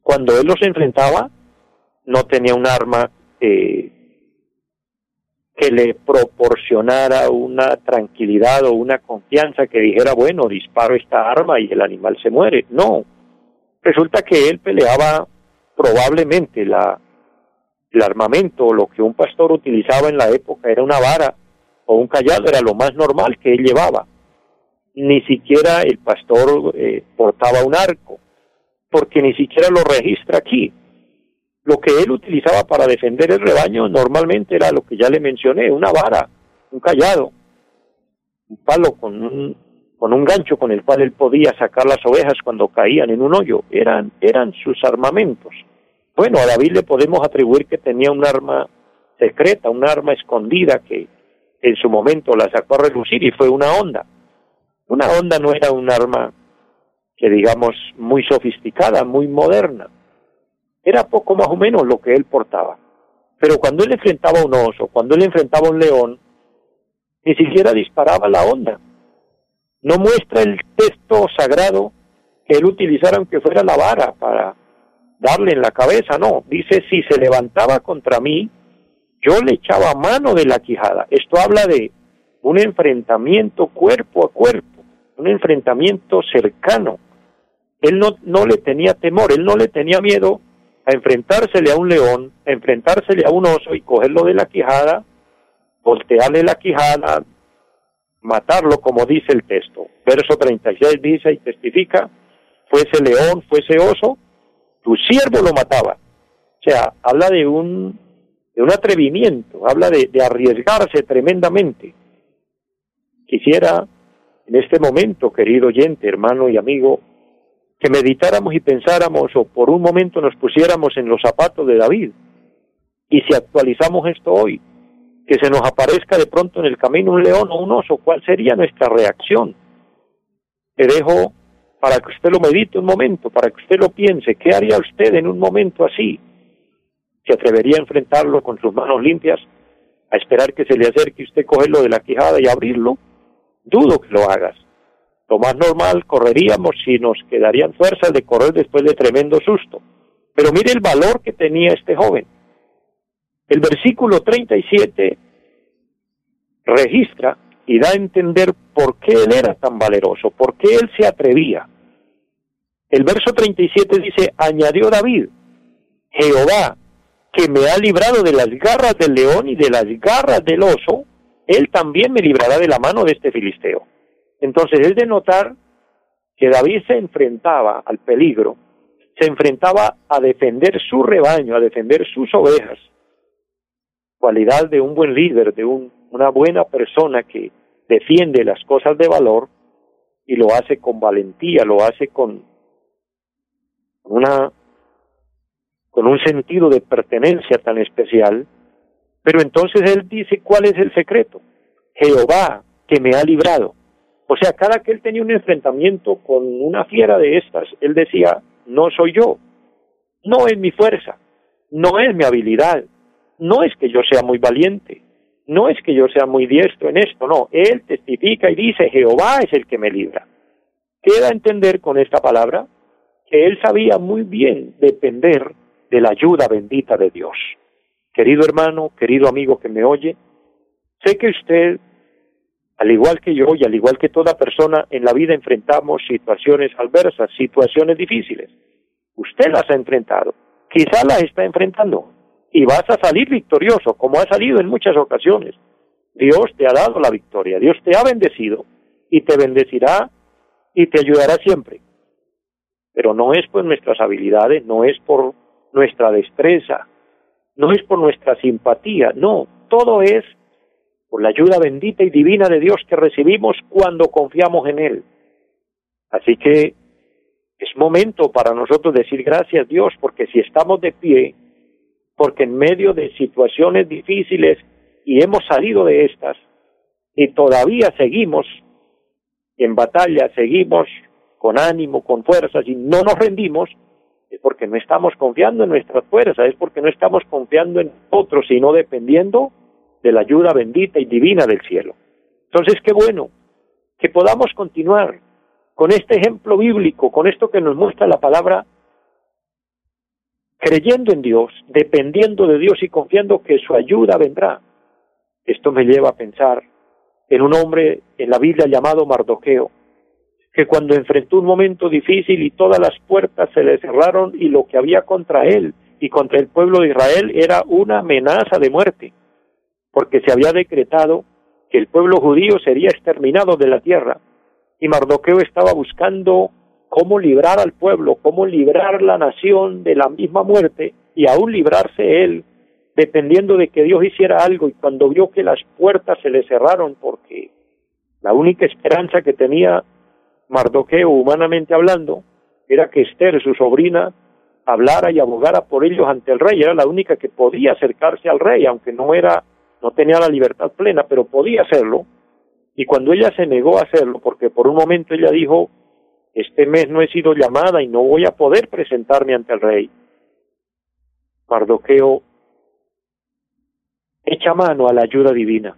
cuando 0.01 0.40
él 0.40 0.48
los 0.48 0.62
enfrentaba 0.62 1.30
no 2.05 2.24
tenía 2.24 2.55
un 2.55 2.67
arma 2.67 3.10
eh, 3.39 3.91
que 5.55 5.72
le 5.72 5.93
proporcionara 5.93 7.29
una 7.29 7.77
tranquilidad 7.77 8.65
o 8.65 8.74
una 8.74 9.00
confianza 9.00 9.67
que 9.67 9.79
dijera, 9.79 10.13
bueno, 10.13 10.48
disparo 10.48 10.96
esta 10.96 11.29
arma 11.29 11.60
y 11.60 11.72
el 11.72 11.81
animal 11.81 12.17
se 12.22 12.29
muere. 12.29 12.65
No, 12.70 13.05
resulta 13.81 14.22
que 14.24 14.50
él 14.50 14.60
peleaba 14.60 15.27
probablemente 15.75 16.65
la, 16.65 17.00
el 17.91 18.01
armamento 18.01 18.74
lo 18.74 18.88
que 18.88 19.01
un 19.01 19.13
pastor 19.13 19.51
utilizaba 19.51 20.10
en 20.10 20.17
la 20.17 20.29
época 20.29 20.72
era 20.72 20.84
una 20.84 21.00
vara 21.00 21.36
o 21.86 21.96
un 21.96 22.08
callado, 22.08 22.46
era 22.48 22.62
lo 22.62 22.74
más 22.74 22.93
normal 22.96 23.38
que 23.38 23.53
él 23.53 23.63
llevaba. 23.63 24.08
Ni 24.93 25.22
siquiera 25.22 25.81
el 25.81 25.98
pastor 26.00 26.74
eh, 26.75 27.03
portaba 27.15 27.63
un 27.65 27.75
arco, 27.75 28.20
porque 28.89 29.22
ni 29.22 29.34
siquiera 29.34 29.70
lo 29.70 29.84
registra 29.84 30.38
aquí. 30.38 30.74
Lo 31.63 31.77
que 31.80 31.91
él 32.01 32.10
utilizaba 32.10 32.63
para 32.63 32.88
defender 32.88 33.32
el 33.32 33.39
rebaño 33.39 33.88
normalmente 33.88 34.56
era 34.56 34.72
lo 34.72 34.82
que 34.82 34.98
ya 34.98 35.10
le 35.10 35.20
mencioné, 35.20 35.70
una 35.70 35.91
vara, 35.91 36.27
un 36.72 36.80
callado, 36.80 37.32
un 38.50 38.58
palo 38.58 38.94
con 38.94 39.22
un, 39.22 39.56
con 39.98 40.12
un 40.12 40.25
gancho 40.25 40.58
con 40.58 40.72
el 40.72 40.84
cual 40.84 41.01
él 41.01 41.12
podía 41.12 41.56
sacar 41.60 41.86
las 41.86 42.00
ovejas 42.03 42.34
cuando 42.44 42.68
caían 42.70 43.12
en 43.12 43.22
un 43.22 43.36
hoyo. 43.36 43.63
Eran, 43.70 44.12
eran 44.22 44.53
sus 44.63 44.84
armamentos. 44.84 45.53
Bueno, 46.15 46.39
a 46.39 46.48
David 46.48 46.72
le 46.74 46.84
podemos 46.84 47.20
atribuir 47.24 47.68
que 47.68 47.77
tenía 47.77 48.12
un 48.12 48.25
arma 48.25 48.68
secreta, 49.20 49.70
un 49.70 49.88
arma 49.88 50.13
escondida 50.13 50.80
que 50.80 51.08
en 51.62 51.75
su 51.75 51.89
momento 51.89 52.32
la 52.36 52.50
sacó 52.50 52.75
a 52.75 52.89
relucir 52.89 53.24
y 53.24 53.32
fue 53.32 53.48
una 53.48 53.72
onda. 53.74 54.06
Una 54.88 55.06
onda 55.12 55.38
no 55.38 55.53
era 55.53 55.72
un 55.72 55.91
arma 55.91 56.34
que 57.15 57.30
digamos 57.30 57.75
muy 57.98 58.24
sofisticada, 58.24 59.06
muy 59.06 59.27
moderna 59.27 59.88
era 60.84 61.04
poco 61.04 61.36
más 61.36 61.48
o 61.48 61.56
menos 61.56 61.84
lo 61.86 62.00
que 62.00 62.14
él 62.14 62.26
portaba. 62.26 62.78
Pero 63.40 63.58
cuando 63.58 63.84
él 63.84 63.94
enfrentaba 63.94 64.40
a 64.40 64.46
un 64.46 64.54
oso, 64.54 64.88
cuando 64.88 65.16
él 65.16 65.24
enfrentaba 65.24 65.68
a 65.68 65.72
un 65.72 65.80
león, 65.80 66.20
ni 67.24 67.36
siquiera 67.36 67.74
disparaba 67.74 68.30
la 68.30 68.44
onda. 68.44 68.80
No 69.82 69.98
muestra 69.98 70.42
el 70.44 70.60
texto 70.76 71.28
sagrado 71.38 71.92
que 72.46 72.58
él 72.58 72.66
utilizara 72.66 73.18
aunque 73.18 73.42
fuera 73.42 73.64
la 73.64 73.76
vara 73.76 74.14
para 74.14 74.56
darle 75.20 75.54
en 75.54 75.62
la 75.62 75.72
cabeza, 75.72 76.18
no. 76.20 76.44
Dice, 76.48 76.84
si 76.90 77.04
se 77.04 77.20
levantaba 77.20 77.80
contra 77.80 78.20
mí, 78.20 78.50
yo 79.22 79.40
le 79.42 79.54
echaba 79.54 79.94
mano 79.94 80.34
de 80.34 80.46
la 80.46 80.60
quijada. 80.60 81.08
Esto 81.10 81.40
habla 81.40 81.66
de 81.66 81.92
un 82.42 82.60
enfrentamiento 82.60 83.68
cuerpo 83.68 84.26
a 84.26 84.32
cuerpo, 84.32 84.84
un 85.18 85.28
enfrentamiento 85.28 86.22
cercano. 86.32 87.00
Él 87.82 88.00
no, 88.00 88.16
no 88.24 88.46
le 88.46 88.58
tenía 88.58 88.94
temor, 88.94 89.32
él 89.32 89.44
no 89.44 89.56
le 89.56 89.68
tenía 89.68 90.02
miedo 90.02 90.42
a 90.86 90.94
enfrentársele 90.94 91.72
a 91.72 91.76
un 91.76 91.90
león, 91.90 92.32
a 92.46 92.52
enfrentársele 92.52 93.24
a 93.26 93.32
un 93.32 93.46
oso 93.46 93.74
y 93.74 93.82
cogerlo 93.82 94.24
de 94.24 94.34
la 94.34 94.46
quijada, 94.46 95.04
voltearle 95.84 96.44
la 96.44 96.56
quijada, 96.56 97.24
matarlo 98.22 98.80
como 98.80 99.06
dice 99.06 99.34
el 99.34 99.44
texto. 99.44 99.88
Verso 100.06 100.38
36 100.38 101.02
dice 101.02 101.34
y 101.34 101.38
testifica, 101.38 102.10
fuese 102.70 103.04
león, 103.04 103.44
fuese 103.48 103.78
oso, 103.78 104.18
tu 104.84 104.96
siervo 104.96 105.42
lo 105.46 105.54
mataba. 105.54 105.98
O 105.98 106.70
sea, 106.70 106.94
habla 107.02 107.30
de 107.30 107.46
un, 107.48 108.00
de 108.56 108.62
un 108.62 108.72
atrevimiento, 108.72 109.68
habla 109.68 109.90
de, 109.90 110.10
de 110.12 110.24
arriesgarse 110.24 111.04
tremendamente. 111.04 111.94
Quisiera 113.28 113.88
en 114.48 114.56
este 114.56 114.80
momento, 114.80 115.32
querido 115.32 115.68
oyente, 115.68 116.08
hermano 116.08 116.50
y 116.50 116.58
amigo, 116.58 117.00
que 117.82 117.90
meditáramos 117.90 118.54
y 118.54 118.60
pensáramos 118.60 119.36
o 119.36 119.44
por 119.44 119.72
un 119.72 119.82
momento 119.82 120.22
nos 120.22 120.36
pusiéramos 120.36 120.96
en 120.98 121.10
los 121.10 121.20
zapatos 121.20 121.66
de 121.66 121.78
David. 121.78 122.12
Y 123.10 123.22
si 123.22 123.34
actualizamos 123.34 124.08
esto 124.08 124.32
hoy, 124.32 124.62
que 125.26 125.36
se 125.42 125.50
nos 125.50 125.62
aparezca 125.64 126.18
de 126.18 126.28
pronto 126.28 126.60
en 126.60 126.68
el 126.68 126.78
camino 126.78 127.14
un 127.14 127.24
león 127.24 127.50
o 127.50 127.60
un 127.60 127.72
oso, 127.72 127.98
¿cuál 127.98 128.24
sería 128.24 128.56
nuestra 128.56 128.88
reacción? 128.88 129.56
Te 130.76 130.86
dejo 130.86 131.34
para 131.80 132.00
que 132.00 132.12
usted 132.12 132.30
lo 132.30 132.40
medite 132.40 132.78
un 132.78 132.86
momento, 132.86 133.32
para 133.32 133.50
que 133.50 133.64
usted 133.64 133.80
lo 133.80 133.90
piense. 133.90 134.36
¿Qué 134.36 134.54
haría 134.54 134.78
usted 134.78 135.16
en 135.16 135.26
un 135.26 135.40
momento 135.40 135.84
así? 135.84 136.20
¿Se 137.26 137.34
atrevería 137.34 137.78
a 137.78 137.82
enfrentarlo 137.82 138.44
con 138.44 138.60
sus 138.60 138.72
manos 138.74 139.02
limpias, 139.02 139.40
a 140.12 140.18
esperar 140.18 140.54
que 140.54 140.66
se 140.66 140.78
le 140.78 140.88
acerque 140.88 141.24
usted 141.24 141.46
cogerlo 141.48 141.82
de 141.82 141.90
la 141.90 142.00
quijada 142.00 142.40
y 142.40 142.48
abrirlo? 142.48 143.00
Dudo 143.64 144.00
que 144.00 144.10
lo 144.10 144.30
hagas. 144.30 144.56
Lo 145.32 145.40
más 145.40 145.56
normal, 145.56 146.06
correríamos 146.06 146.72
si 146.84 147.00
nos 147.00 147.18
quedarían 147.30 147.74
fuerzas 147.74 148.12
de 148.12 148.24
correr 148.24 148.52
después 148.52 148.84
de 148.84 148.94
tremendo 148.94 149.40
susto. 149.40 149.82
Pero 150.36 150.52
mire 150.52 150.74
el 150.74 150.82
valor 150.82 151.22
que 151.22 151.32
tenía 151.32 151.72
este 151.72 151.96
joven. 151.96 152.26
El 153.48 153.62
versículo 153.62 154.24
37 154.24 155.18
registra 156.66 157.38
y 157.66 157.80
da 157.80 157.92
a 157.92 157.94
entender 157.94 158.54
por 158.74 158.98
qué 158.98 159.14
él 159.14 159.32
era 159.34 159.54
tan 159.54 159.80
valeroso, 159.80 160.32
por 160.32 160.56
qué 160.58 160.76
él 160.76 160.92
se 161.00 161.08
atrevía. 161.08 161.66
El 162.90 163.06
verso 163.06 163.32
37 163.34 164.02
dice, 164.02 164.34
añadió 164.36 164.90
David, 164.90 165.30
Jehová, 166.10 166.76
que 167.32 167.48
me 167.48 167.70
ha 167.70 167.78
librado 167.78 168.22
de 168.22 168.34
las 168.34 168.50
garras 168.50 168.98
del 168.98 169.14
león 169.14 169.48
y 169.48 169.56
de 169.56 169.70
las 169.70 169.86
garras 169.98 170.44
del 170.44 170.62
oso, 170.62 171.06
él 171.48 171.70
también 171.72 172.12
me 172.12 172.20
librará 172.20 172.60
de 172.60 172.68
la 172.68 172.80
mano 172.80 173.06
de 173.06 173.14
este 173.14 173.32
filisteo. 173.32 173.88
Entonces 174.41 174.79
es 174.81 174.95
de 174.95 175.05
notar 175.05 175.55
que 176.36 176.50
David 176.50 176.81
se 176.88 176.98
enfrentaba 176.98 177.83
al 177.86 178.00
peligro, 178.00 178.57
se 179.17 179.27
enfrentaba 179.27 179.98
a 180.10 180.19
defender 180.19 180.81
su 180.89 181.03
rebaño, 181.03 181.55
a 181.55 181.60
defender 181.60 182.05
sus 182.13 182.33
ovejas, 182.33 182.79
cualidad 184.17 184.67
de 184.69 184.81
un 184.81 184.95
buen 184.95 185.13
líder, 185.13 185.53
de 185.53 185.63
una 185.63 186.29
buena 186.29 186.63
persona 186.63 187.24
que 187.24 187.51
defiende 187.88 188.43
las 188.43 188.63
cosas 188.65 188.98
de 188.98 189.07
valor 189.07 189.50
y 190.25 190.36
lo 190.36 190.47
hace 190.47 190.77
con 190.77 190.99
valentía, 190.99 191.63
lo 191.63 191.84
hace 191.84 192.08
con 192.08 192.43
una 194.04 194.51
con 195.91 196.08
un 196.08 196.17
sentido 196.19 196.69
de 196.69 196.80
pertenencia 196.82 197.58
tan 197.58 197.77
especial, 197.77 198.47
pero 199.23 199.41
entonces 199.41 199.82
él 199.93 200.08
dice 200.08 200.39
cuál 200.41 200.65
es 200.65 200.77
el 200.77 200.93
secreto. 200.93 201.41
Jehová 201.93 202.63
que 202.88 203.01
me 203.01 203.12
ha 203.12 203.23
librado. 203.23 203.75
O 204.34 204.38
sea, 204.38 204.54
cada 204.54 204.80
que 204.82 204.94
él 204.94 205.02
tenía 205.02 205.22
un 205.22 205.32
enfrentamiento 205.32 206.15
con 206.26 206.46
una 206.46 206.86
fiera 206.86 207.17
de 207.17 207.38
estas, 207.38 207.67
él 207.82 207.94
decía, 207.94 208.41
no 208.65 208.89
soy 208.89 209.12
yo, 209.12 209.38
no 210.24 210.48
es 210.48 210.58
mi 210.58 210.72
fuerza, 210.72 211.17
no 211.70 212.00
es 212.00 212.15
mi 212.15 212.24
habilidad, 212.24 212.82
no 213.39 213.62
es 213.63 213.76
que 213.76 213.89
yo 213.89 214.00
sea 214.10 214.24
muy 214.24 214.38
valiente, 214.38 215.02
no 215.48 215.67
es 215.67 215.78
que 215.84 215.94
yo 215.94 216.08
sea 216.08 216.26
muy 216.28 216.46
diestro 216.48 216.88
en 216.88 217.00
esto, 217.00 217.28
no, 217.28 217.50
él 217.52 217.84
testifica 217.86 218.50
y 218.50 218.56
dice, 218.56 218.89
Jehová 218.89 219.39
es 219.44 219.52
el 219.52 219.67
que 219.67 219.78
me 219.78 219.91
libra. 219.91 220.26
Queda 221.02 221.28
entender 221.28 221.82
con 221.82 221.98
esta 221.98 222.20
palabra 222.20 222.67
que 223.30 223.46
él 223.46 223.60
sabía 223.62 223.98
muy 223.98 224.24
bien 224.24 224.76
depender 224.80 225.52
de 225.89 226.00
la 226.00 226.12
ayuda 226.12 226.48
bendita 226.48 226.96
de 226.96 227.10
Dios. 227.10 227.36
Querido 228.13 228.44
hermano, 228.46 228.94
querido 228.98 229.28
amigo 229.28 229.60
que 229.60 229.67
me 229.67 229.84
oye, 229.84 230.15
sé 231.04 231.17
que 231.17 231.28
usted, 231.28 231.82
al 232.82 232.91
igual 232.91 233.20
que 233.20 233.36
yo 233.36 233.46
y 233.56 233.63
al 233.63 233.76
igual 233.76 233.98
que 233.98 234.10
toda 234.10 234.38
persona 234.38 234.86
en 234.89 235.04
la 235.04 235.13
vida 235.13 235.34
enfrentamos 235.34 236.02
situaciones 236.08 236.72
adversas, 236.78 237.30
situaciones 237.38 237.98
difíciles. 237.98 238.50
Usted 239.15 239.52
las 239.52 239.70
ha 239.70 239.76
enfrentado, 239.76 240.34
quizá 240.70 241.06
las 241.06 241.22
está 241.22 241.44
enfrentando 241.44 242.12
y 242.52 242.65
vas 242.65 242.84
a 242.89 242.98
salir 243.02 243.30
victorioso, 243.30 243.94
como 243.94 244.17
ha 244.17 244.24
salido 244.24 244.60
en 244.60 244.67
muchas 244.67 244.98
ocasiones. 244.98 245.56
Dios 246.15 246.46
te 246.58 246.65
ha 246.65 246.74
dado 246.74 247.00
la 247.00 247.10
victoria, 247.10 247.60
Dios 247.60 247.78
te 247.84 247.96
ha 247.96 248.04
bendecido 248.04 248.65
y 249.10 249.22
te 249.22 249.38
bendecirá 249.38 250.10
y 250.74 250.88
te 250.88 251.02
ayudará 251.02 251.36
siempre 251.36 251.82
pero 252.94 253.13
no 253.13 253.34
es 253.34 253.48
por 253.48 253.63
nuestras 253.63 254.00
habilidades, 254.00 254.65
no 254.65 254.84
es 254.84 255.00
por 255.06 255.34
nuestra 255.74 256.12
destreza, 256.12 256.88
no 257.56 257.72
es 257.72 257.84
por 257.84 258.00
nuestra 258.00 258.36
simpatía, 258.41 259.12
no, 259.15 259.48
todo 259.70 260.02
es 260.02 260.24
por 261.12 261.21
la 261.21 261.30
ayuda 261.30 261.60
bendita 261.60 262.06
y 262.06 262.10
divina 262.10 262.47
de 262.47 262.62
Dios 262.62 262.78
que 262.88 262.95
recibimos 262.95 263.58
cuando 263.67 264.06
confiamos 264.06 264.65
en 264.69 264.80
Él. 264.80 265.04
Así 266.10 266.38
que 266.38 266.74
es 267.60 267.76
momento 267.76 268.32
para 268.32 268.56
nosotros 268.56 268.93
decir 268.93 269.21
gracias 269.21 269.67
Dios, 269.67 269.93
porque 270.00 270.28
si 270.28 270.39
estamos 270.39 270.80
de 270.80 270.93
pie, 270.93 271.36
porque 272.15 272.43
en 272.43 272.58
medio 272.58 272.93
de 272.93 273.13
situaciones 273.17 273.89
difíciles 273.89 274.58
y 275.04 275.21
hemos 275.21 275.45
salido 275.50 275.84
de 275.84 276.06
estas, 276.06 276.38
y 277.13 277.34
todavía 277.34 277.93
seguimos 277.97 278.47
en 279.58 279.76
batalla, 279.76 280.32
seguimos 280.34 280.88
con 281.39 281.60
ánimo, 281.60 282.06
con 282.06 282.24
fuerzas 282.24 282.65
y 282.65 282.76
no 282.76 283.02
nos 283.02 283.19
rendimos, 283.19 283.69
es 284.30 284.39
porque 284.39 284.65
no 284.65 284.78
estamos 284.78 285.13
confiando 285.17 285.65
en 285.65 285.71
nuestras 285.71 286.06
fuerzas, 286.06 286.47
es 286.47 286.56
porque 286.56 286.80
no 286.80 286.88
estamos 286.88 287.21
confiando 287.30 287.82
en 287.82 287.91
otros, 288.12 288.45
sino 288.47 288.71
dependiendo 288.71 289.52
de 290.04 290.12
la 290.12 290.22
ayuda 290.22 290.54
bendita 290.54 291.00
y 291.00 291.06
divina 291.06 291.46
del 291.46 291.62
cielo. 291.62 291.96
Entonces, 292.46 292.82
qué 292.84 292.94
bueno 292.94 293.30
que 293.98 294.10
podamos 294.10 294.52
continuar 294.56 295.20
con 295.76 295.92
este 295.92 296.18
ejemplo 296.18 296.58
bíblico, 296.58 297.12
con 297.12 297.28
esto 297.28 297.50
que 297.50 297.62
nos 297.62 297.76
muestra 297.76 298.08
la 298.08 298.20
palabra, 298.20 298.66
creyendo 300.58 301.14
en 301.14 301.22
Dios, 301.22 301.52
dependiendo 301.68 302.46
de 302.48 302.60
Dios 302.60 302.82
y 302.82 302.90
confiando 302.90 303.42
que 303.42 303.58
su 303.60 303.74
ayuda 303.74 304.18
vendrá. 304.18 304.62
Esto 305.46 305.72
me 305.72 305.86
lleva 305.86 306.10
a 306.10 306.16
pensar 306.16 306.64
en 307.30 307.42
un 307.42 307.56
hombre 307.56 308.02
en 308.18 308.30
la 308.30 308.38
Biblia 308.38 308.68
llamado 308.68 309.06
Mardoqueo, 309.06 309.72
que 310.54 310.68
cuando 310.68 310.94
enfrentó 310.94 311.40
un 311.40 311.46
momento 311.46 311.90
difícil 311.90 312.44
y 312.44 312.52
todas 312.52 312.80
las 312.80 313.00
puertas 313.08 313.50
se 313.54 313.64
le 313.64 313.80
cerraron 313.80 314.34
y 314.36 314.50
lo 314.50 314.66
que 314.66 314.78
había 314.78 315.04
contra 315.04 315.48
él 315.48 315.74
y 316.00 316.10
contra 316.10 316.40
el 316.40 316.48
pueblo 316.48 316.80
de 316.80 316.90
Israel 316.90 317.32
era 317.34 317.64
una 317.66 318.00
amenaza 318.00 318.60
de 318.60 318.70
muerte, 318.70 319.14
porque 319.91 320.21
se 320.21 320.32
había 320.32 320.51
decretado 320.51 321.25
que 321.69 321.77
el 321.77 321.88
pueblo 321.88 322.17
judío 322.17 322.60
sería 322.63 322.89
exterminado 322.89 323.58
de 323.58 323.67
la 323.67 323.80
tierra 323.80 324.19
y 324.80 324.88
Mardoqueo 324.88 325.39
estaba 325.39 325.73
buscando 325.73 326.51
cómo 326.89 327.19
librar 327.19 327.60
al 327.60 327.73
pueblo, 327.73 328.15
cómo 328.21 328.45
librar 328.45 329.01
la 329.01 329.17
nación 329.17 329.84
de 329.84 329.95
la 329.95 330.10
misma 330.10 330.43
muerte 330.43 330.93
y 331.15 331.30
aún 331.30 331.51
librarse 331.51 332.23
él, 332.23 332.43
dependiendo 332.95 333.58
de 333.58 333.69
que 333.69 333.84
Dios 333.84 334.04
hiciera 334.04 334.43
algo 334.43 334.67
y 334.67 334.73
cuando 334.73 335.08
vio 335.10 335.32
que 335.32 335.43
las 335.43 335.60
puertas 335.77 336.17
se 336.21 336.30
le 336.30 336.43
cerraron 336.47 336.95
porque 336.99 337.51
la 338.21 338.34
única 338.34 338.65
esperanza 338.65 339.21
que 339.21 339.34
tenía 339.34 339.84
Mardoqueo, 340.49 341.10
humanamente 341.10 341.73
hablando, 341.73 342.23
era 342.67 342.89
que 342.89 343.01
Esther, 343.01 343.41
su 343.41 343.54
sobrina, 343.54 344.13
hablara 344.65 345.12
y 345.12 345.19
abogara 345.19 345.62
por 345.62 345.86
ellos 345.86 346.08
ante 346.08 346.32
el 346.32 346.39
rey. 346.39 346.62
Era 346.62 346.73
la 346.73 346.86
única 346.86 347.15
que 347.15 347.30
podía 347.30 347.71
acercarse 347.71 348.30
al 348.30 348.39
rey, 348.39 348.65
aunque 348.65 348.91
no 348.91 349.13
era, 349.13 349.43
no 349.82 349.91
tenía 349.91 350.20
la 350.20 350.30
libertad 350.30 350.72
plena, 350.72 351.04
pero 351.08 351.26
podía 351.26 351.63
hacerlo. 351.63 352.06
Y 352.76 352.86
cuando 352.86 353.13
ella 353.13 353.32
se 353.36 353.46
negó 353.46 353.78
a 353.78 353.84
hacerlo, 353.84 354.20
porque 354.20 354.50
por 354.50 354.67
un 354.67 354.76
momento 354.76 355.13
ella 355.13 355.32
dijo, 355.32 355.70
este 356.34 356.65
mes 356.65 356.88
no 356.89 357.02
he 357.02 357.08
sido 357.08 357.34
llamada 357.34 357.82
y 357.82 357.88
no 357.88 358.04
voy 358.04 358.26
a 358.26 358.32
poder 358.32 358.70
presentarme 358.70 359.34
ante 359.34 359.54
el 359.54 359.62
rey. 359.62 359.89
Mardoqueo 361.50 362.24
echa 364.24 364.54
mano 364.54 364.88
a 364.88 364.94
la 364.94 365.02
ayuda 365.02 365.34
divina, 365.34 365.76